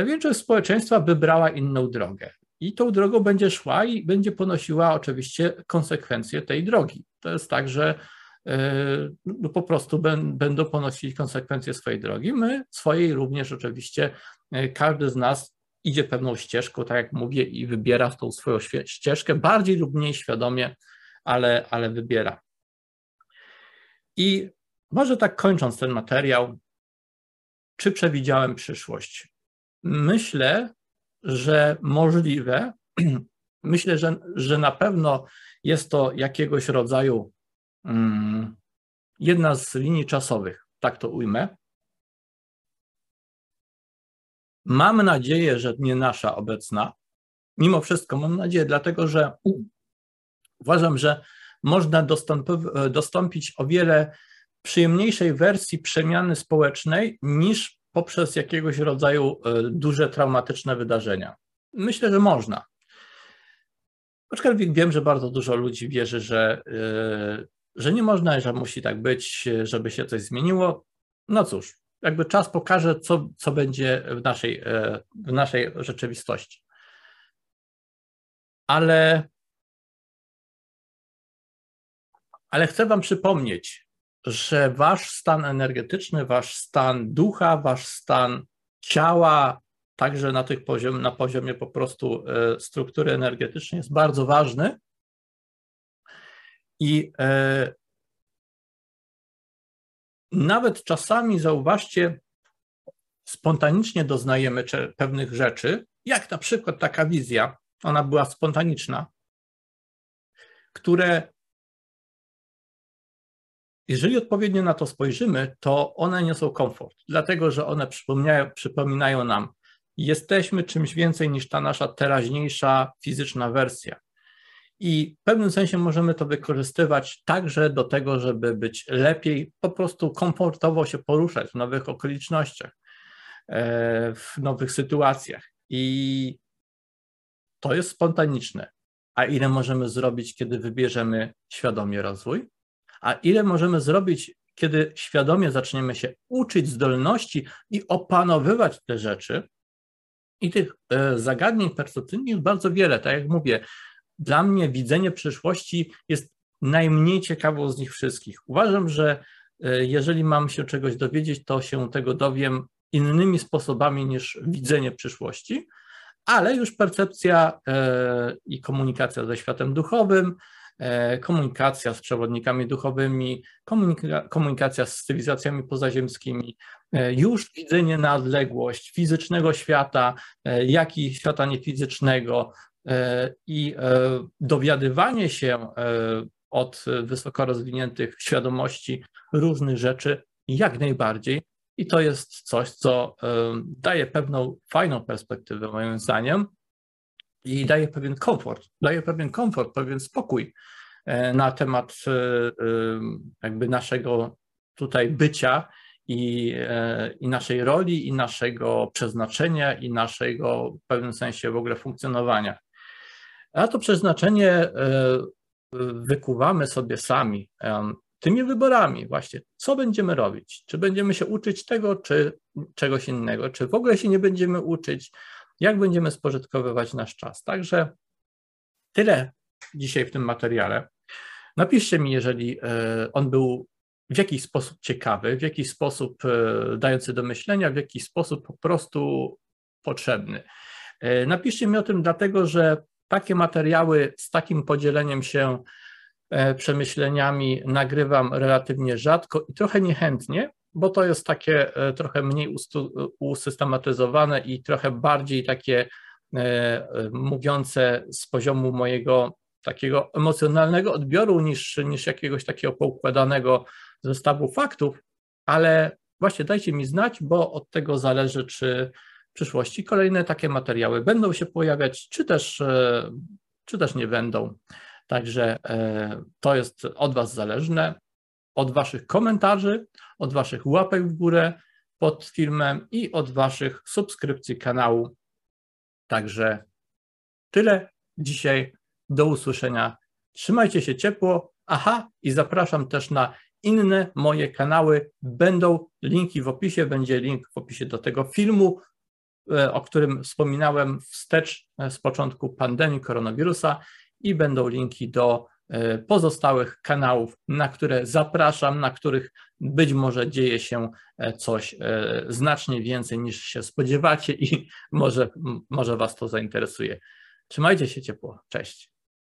Większość 0.04 0.38
społeczeństwa 0.40 1.00
wybrała 1.00 1.50
inną 1.50 1.90
drogę 1.90 2.30
i 2.60 2.74
tą 2.74 2.92
drogą 2.92 3.20
będzie 3.20 3.50
szła 3.50 3.84
i 3.84 4.04
będzie 4.04 4.32
ponosiła 4.32 4.94
oczywiście 4.94 5.52
konsekwencje 5.66 6.42
tej 6.42 6.64
drogi. 6.64 7.04
To 7.20 7.30
jest 7.30 7.50
tak, 7.50 7.68
że 7.68 7.94
e, 8.46 8.58
no 9.24 9.48
po 9.48 9.62
prostu 9.62 9.98
będą 10.24 10.64
ponosić 10.64 11.16
konsekwencje 11.16 11.74
swojej 11.74 12.00
drogi. 12.00 12.32
My 12.32 12.64
swojej 12.70 13.14
również 13.14 13.52
oczywiście, 13.52 14.10
e, 14.52 14.68
każdy 14.68 15.10
z 15.10 15.16
nas 15.16 15.56
idzie 15.84 16.04
pewną 16.04 16.36
ścieżką, 16.36 16.84
tak 16.84 16.96
jak 16.96 17.12
mówię, 17.12 17.42
i 17.42 17.66
wybiera 17.66 18.10
tą 18.10 18.32
swoją 18.32 18.58
ścieżkę, 18.84 19.34
bardziej 19.34 19.76
lub 19.76 19.94
mniej 19.94 20.14
świadomie, 20.14 20.76
ale, 21.24 21.66
ale 21.70 21.90
wybiera. 21.90 22.40
I 24.16 24.50
może 24.90 25.16
tak 25.16 25.36
kończąc 25.36 25.78
ten 25.78 25.90
materiał, 25.90 26.58
czy 27.76 27.92
przewidziałem 27.92 28.54
przyszłość? 28.54 29.32
Myślę, 29.82 30.74
że 31.22 31.76
możliwe, 31.80 32.72
myślę, 33.62 33.98
że, 33.98 34.16
że 34.36 34.58
na 34.58 34.72
pewno 34.72 35.24
jest 35.64 35.90
to 35.90 36.12
jakiegoś 36.16 36.68
rodzaju 36.68 37.32
um, 37.84 38.56
jedna 39.18 39.54
z 39.54 39.74
linii 39.74 40.06
czasowych, 40.06 40.66
tak 40.78 40.98
to 40.98 41.08
ujmę. 41.08 41.56
Mam 44.64 45.02
nadzieję, 45.02 45.58
że 45.58 45.74
nie 45.78 45.94
nasza 45.94 46.36
obecna. 46.36 46.92
Mimo 47.58 47.80
wszystko 47.80 48.16
mam 48.16 48.36
nadzieję, 48.36 48.64
dlatego 48.64 49.08
że 49.08 49.32
uważam, 50.64 50.98
że 50.98 51.24
można 51.62 52.06
dostąpić 52.90 53.52
o 53.56 53.66
wiele 53.66 54.16
przyjemniejszej 54.62 55.34
wersji 55.34 55.78
przemiany 55.78 56.36
społecznej 56.36 57.18
niż 57.22 57.78
poprzez 57.92 58.36
jakiegoś 58.36 58.78
rodzaju 58.78 59.40
e, 59.44 59.62
duże 59.70 60.08
traumatyczne 60.08 60.76
wydarzenia? 60.76 61.34
Myślę, 61.72 62.10
że 62.10 62.18
można. 62.18 62.64
Aczkolwiek 64.30 64.72
wiem, 64.72 64.92
że 64.92 65.00
bardzo 65.00 65.30
dużo 65.30 65.56
ludzi 65.56 65.88
wierzy, 65.88 66.20
że, 66.20 66.62
e, 66.66 67.46
że 67.76 67.92
nie 67.92 68.02
można 68.02 68.40
że 68.40 68.52
musi 68.52 68.82
tak 68.82 69.02
być, 69.02 69.48
żeby 69.62 69.90
się 69.90 70.04
coś 70.04 70.22
zmieniło. 70.22 70.84
No 71.28 71.44
cóż, 71.44 71.76
jakby 72.02 72.24
czas 72.24 72.50
pokaże, 72.50 73.00
co, 73.00 73.28
co 73.36 73.52
będzie 73.52 74.02
w 74.10 74.24
naszej, 74.24 74.60
e, 74.66 75.00
w 75.14 75.32
naszej 75.32 75.72
rzeczywistości. 75.76 76.62
Ale, 78.66 79.28
ale 82.50 82.66
chcę 82.66 82.86
Wam 82.86 83.00
przypomnieć, 83.00 83.86
że 84.26 84.70
wasz 84.70 85.10
stan 85.10 85.44
energetyczny, 85.44 86.26
wasz 86.26 86.54
stan 86.54 87.14
ducha, 87.14 87.56
wasz 87.56 87.86
stan 87.86 88.44
ciała, 88.80 89.60
także 89.96 90.32
na, 90.32 90.44
tych 90.44 90.64
poziom, 90.64 91.02
na 91.02 91.12
poziomie 91.12 91.54
po 91.54 91.66
prostu 91.66 92.24
e, 92.28 92.60
struktury 92.60 93.12
energetycznej 93.12 93.78
jest 93.78 93.92
bardzo 93.92 94.26
ważny. 94.26 94.78
I 96.80 97.12
e, 97.18 97.74
nawet 100.32 100.84
czasami 100.84 101.38
zauważcie, 101.38 102.20
spontanicznie 103.24 104.04
doznajemy 104.04 104.64
pewnych 104.96 105.34
rzeczy, 105.34 105.86
jak 106.04 106.30
na 106.30 106.38
przykład 106.38 106.78
taka 106.78 107.06
wizja, 107.06 107.56
ona 107.82 108.04
była 108.04 108.24
spontaniczna, 108.24 109.06
które 110.72 111.32
jeżeli 113.90 114.16
odpowiednio 114.16 114.62
na 114.62 114.74
to 114.74 114.86
spojrzymy, 114.86 115.56
to 115.60 115.94
one 115.94 116.22
niosą 116.22 116.50
komfort, 116.50 116.96
dlatego 117.08 117.50
że 117.50 117.66
one 117.66 117.86
przypominają, 118.54 119.24
nam, 119.24 119.48
jesteśmy 119.96 120.64
czymś 120.64 120.94
więcej 120.94 121.30
niż 121.30 121.48
ta 121.48 121.60
nasza 121.60 121.88
teraźniejsza 121.88 122.92
fizyczna 123.04 123.50
wersja. 123.50 123.96
I 124.80 125.16
w 125.20 125.24
pewnym 125.24 125.50
sensie 125.50 125.78
możemy 125.78 126.14
to 126.14 126.26
wykorzystywać 126.26 127.22
także 127.24 127.70
do 127.70 127.84
tego, 127.84 128.20
żeby 128.20 128.54
być 128.56 128.86
lepiej, 128.88 129.52
po 129.60 129.70
prostu 129.70 130.10
komfortowo 130.12 130.86
się 130.86 130.98
poruszać 130.98 131.50
w 131.50 131.54
nowych 131.54 131.88
okolicznościach, 131.88 132.76
e, 133.48 134.14
w 134.14 134.38
nowych 134.38 134.72
sytuacjach. 134.72 135.52
I 135.68 136.38
to 137.60 137.74
jest 137.74 137.90
spontaniczne. 137.90 138.70
A 139.14 139.24
ile 139.24 139.48
możemy 139.48 139.88
zrobić, 139.88 140.34
kiedy 140.34 140.58
wybierzemy 140.58 141.32
świadomie 141.48 142.02
rozwój? 142.02 142.50
A 143.00 143.12
ile 143.12 143.42
możemy 143.42 143.80
zrobić, 143.80 144.34
kiedy 144.54 144.92
świadomie 144.94 145.50
zaczniemy 145.50 145.94
się 145.94 146.14
uczyć 146.28 146.68
zdolności 146.68 147.46
i 147.70 147.88
opanowywać 147.88 148.78
te 148.86 148.98
rzeczy? 148.98 149.48
I 150.40 150.50
tych 150.50 150.72
e, 150.92 151.18
zagadnień 151.18 151.70
percepcyjnych 151.70 152.28
jest 152.28 152.42
bardzo 152.42 152.72
wiele. 152.72 152.98
Tak 152.98 153.12
jak 153.12 153.28
mówię, 153.28 153.64
dla 154.18 154.42
mnie 154.42 154.68
widzenie 154.68 155.10
przyszłości 155.10 155.92
jest 156.08 156.32
najmniej 156.62 157.20
ciekawą 157.20 157.70
z 157.70 157.78
nich 157.78 157.92
wszystkich. 157.92 158.38
Uważam, 158.46 158.88
że 158.88 159.24
e, 159.62 159.84
jeżeli 159.84 160.24
mam 160.24 160.48
się 160.48 160.64
czegoś 160.64 160.96
dowiedzieć, 160.96 161.44
to 161.44 161.62
się 161.62 161.90
tego 161.90 162.14
dowiem 162.14 162.66
innymi 162.92 163.38
sposobami 163.38 164.06
niż 164.06 164.38
widzenie 164.46 164.92
przyszłości, 164.92 165.68
ale 166.26 166.56
już 166.56 166.72
percepcja 166.72 167.60
e, 167.68 168.36
i 168.46 168.60
komunikacja 168.60 169.24
ze 169.24 169.36
światem 169.36 169.74
duchowym, 169.74 170.36
komunikacja 171.20 171.94
z 171.94 172.00
przewodnikami 172.00 172.66
duchowymi, 172.66 173.42
komunika 173.64 174.28
komunikacja 174.28 174.86
z 174.86 175.04
cywilizacjami 175.04 175.62
pozaziemskimi, 175.62 176.56
już 177.16 177.52
widzenie 177.56 177.98
na 177.98 178.14
odległość 178.14 178.90
fizycznego 178.90 179.52
świata, 179.52 180.14
jak 180.66 180.98
i 180.98 181.14
świata 181.14 181.46
niefizycznego, 181.46 182.52
E, 182.88 183.34
i 183.46 183.74
e, 183.78 184.28
dowiadywanie 184.40 185.28
się 185.28 185.54
e, 185.76 186.26
od 186.50 186.84
wysoko 187.02 187.44
rozwiniętych 187.44 188.16
świadomości 188.18 189.04
różnych 189.32 189.76
rzeczy 189.76 190.22
jak 190.48 190.80
najbardziej. 190.80 191.42
I 191.76 191.86
to 191.86 192.00
jest 192.00 192.40
coś, 192.40 192.70
co 192.70 193.16
daje 193.66 194.06
pewną 194.06 194.56
fajną 194.70 195.04
perspektywę, 195.04 195.68
moim 195.68 195.98
zdaniem, 195.98 196.46
i 197.44 197.66
daje 197.66 197.88
pewien 197.88 198.14
komfort, 198.14 198.68
daje 198.82 199.02
pewien 199.02 199.30
komfort, 199.30 199.74
pewien 199.74 200.00
spokój 200.00 200.54
na 201.34 201.52
temat 201.52 201.94
jakby 203.42 203.68
naszego 203.68 204.36
tutaj 204.74 205.10
bycia 205.10 205.68
i, 206.08 206.54
i 207.20 207.28
naszej 207.28 207.64
roli, 207.64 208.08
i 208.08 208.12
naszego 208.12 208.90
przeznaczenia, 208.94 209.74
i 209.74 209.92
naszego 209.92 210.70
w 210.70 210.86
pewnym 210.86 211.12
sensie 211.12 211.50
w 211.50 211.56
ogóle 211.56 211.76
funkcjonowania. 211.76 212.58
A 213.52 213.68
to 213.68 213.78
przeznaczenie 213.78 214.50
e, 214.52 214.72
wykuwamy 215.92 216.66
sobie 216.66 216.96
sami 216.96 217.50
tymi 218.20 218.44
wyborami 218.44 219.08
właśnie, 219.08 219.40
co 219.56 219.76
będziemy 219.76 220.14
robić, 220.14 220.64
czy 220.66 220.78
będziemy 220.78 221.14
się 221.14 221.26
uczyć 221.26 221.64
tego, 221.64 221.96
czy 221.96 222.38
czegoś 222.74 223.08
innego, 223.08 223.50
czy 223.50 223.66
w 223.66 223.74
ogóle 223.74 223.98
się 223.98 224.08
nie 224.08 224.18
będziemy 224.18 224.60
uczyć, 224.60 225.12
jak 225.60 225.78
będziemy 225.78 226.10
spożytkowywać 226.10 226.94
nasz 226.94 227.16
czas. 227.16 227.42
Także 227.42 227.88
tyle 228.92 229.32
dzisiaj 229.74 230.06
w 230.06 230.10
tym 230.10 230.24
materiale. 230.24 230.88
Napiszcie 231.56 231.98
mi, 231.98 232.12
jeżeli 232.12 232.58
e, 232.62 232.66
on 233.12 233.30
był 233.30 233.66
w 234.10 234.18
jakiś 234.18 234.42
sposób 234.42 234.78
ciekawy, 234.80 235.36
w 235.36 235.42
jakiś 235.42 235.70
sposób 235.70 236.24
e, 236.24 236.76
dający 236.78 237.12
do 237.12 237.22
myślenia, 237.22 237.70
w 237.70 237.76
jakiś 237.76 238.04
sposób 238.04 238.46
po 238.46 238.52
prostu 238.52 239.38
potrzebny. 239.82 240.42
Napiszcie 241.26 241.66
mi 241.66 241.78
o 241.78 241.82
tym, 241.82 242.02
dlatego 242.02 242.46
że 242.46 242.82
takie 243.08 243.34
materiały 243.34 244.14
z 244.18 244.30
takim 244.30 244.62
podzieleniem 244.62 245.22
się 245.22 245.62
e, 246.30 246.54
przemyśleniami 246.54 247.62
nagrywam 247.66 248.34
relatywnie 248.34 248.98
rzadko 248.98 249.46
i 249.48 249.54
trochę 249.54 249.80
niechętnie, 249.80 250.50
bo 250.74 250.90
to 250.90 251.04
jest 251.04 251.26
takie 251.26 251.76
e, 251.76 251.92
trochę 251.92 252.22
mniej 252.22 252.54
usystematyzowane 253.18 254.40
i 254.40 254.62
trochę 254.62 254.90
bardziej 254.90 255.44
takie 255.44 255.88
e, 256.34 257.10
mówiące 257.12 258.04
z 258.10 258.26
poziomu 258.26 258.72
mojego 258.72 259.38
takiego 259.62 260.10
emocjonalnego 260.14 260.92
odbioru 260.92 261.40
niż, 261.40 261.76
niż 261.84 262.06
jakiegoś 262.06 262.44
takiego 262.44 262.72
poukładanego 262.72 263.64
zestawu 264.02 264.52
faktów, 264.52 265.02
ale 265.46 265.96
właśnie 266.20 266.44
dajcie 266.44 266.72
mi 266.72 266.84
znać, 266.84 267.18
bo 267.20 267.52
od 267.52 267.70
tego 267.70 267.98
zależy, 267.98 268.44
czy 268.44 268.90
w 269.30 269.32
przyszłości 269.32 269.84
kolejne 269.84 270.24
takie 270.24 270.48
materiały 270.48 271.04
będą 271.04 271.32
się 271.32 271.46
pojawiać, 271.46 272.08
czy 272.08 272.24
też, 272.24 272.60
e, 272.60 273.10
czy 273.64 273.78
też 273.78 273.94
nie 273.94 274.06
będą. 274.06 274.54
Także 275.06 275.56
e, 275.68 276.22
to 276.40 276.56
jest 276.56 276.84
od 276.84 277.14
Was 277.14 277.34
zależne, 277.34 277.94
od 278.54 278.70
Waszych 278.70 279.06
komentarzy, 279.06 279.86
od 280.18 280.32
Waszych 280.32 280.66
łapek 280.66 281.08
w 281.08 281.12
górę 281.12 281.52
pod 281.98 282.24
filmem 282.24 282.86
i 282.90 283.12
od 283.12 283.30
Waszych 283.30 283.82
subskrypcji 283.86 284.58
kanału. 284.58 285.16
Także 286.06 286.64
tyle 287.50 287.88
dzisiaj. 288.18 288.72
Do 289.12 289.26
usłyszenia. 289.26 289.96
Trzymajcie 290.32 290.82
się 290.82 290.96
ciepło. 290.96 291.52
Aha, 291.66 292.08
i 292.22 292.30
zapraszam 292.30 292.88
też 292.88 293.10
na 293.10 293.34
inne 293.62 294.10
moje 294.14 294.48
kanały. 294.48 295.10
Będą 295.22 295.86
linki 296.02 296.42
w 296.42 296.48
opisie, 296.48 296.86
będzie 296.86 297.20
link 297.20 297.48
w 297.52 297.58
opisie 297.58 297.86
do 297.86 297.98
tego 297.98 298.24
filmu 298.24 298.80
E, 299.50 299.72
o 299.72 299.80
którym 299.80 300.22
wspominałem 300.24 301.00
wstecz 301.00 301.68
e, 301.78 301.90
z 301.90 301.98
początku 301.98 302.48
pandemii 302.48 303.00
koronawirusa 303.00 303.80
i 304.20 304.34
będą 304.34 304.68
linki 304.68 305.10
do 305.10 305.46
pozostałych 306.08 306.80
kanałów, 306.82 307.36
na 307.48 307.68
które 307.68 308.06
zapraszam, 308.06 308.80
na 308.80 308.90
których 308.90 309.32
być 309.60 309.92
może 309.92 310.30
dzieje 310.30 310.58
się 310.58 310.90
coś 311.38 311.74
znacznie 312.28 312.82
więcej 312.82 313.18
niż 313.18 313.44
się 313.44 313.62
spodziewacie 313.62 314.32
i 314.32 314.68
może, 314.92 315.28
może 315.70 315.96
Was 315.96 316.16
to 316.16 316.28
zainteresuje. 316.28 317.00
Trzymajcie 317.48 317.88
się 317.88 318.02
ciepło. 318.02 318.42
Cześć. 318.48 318.90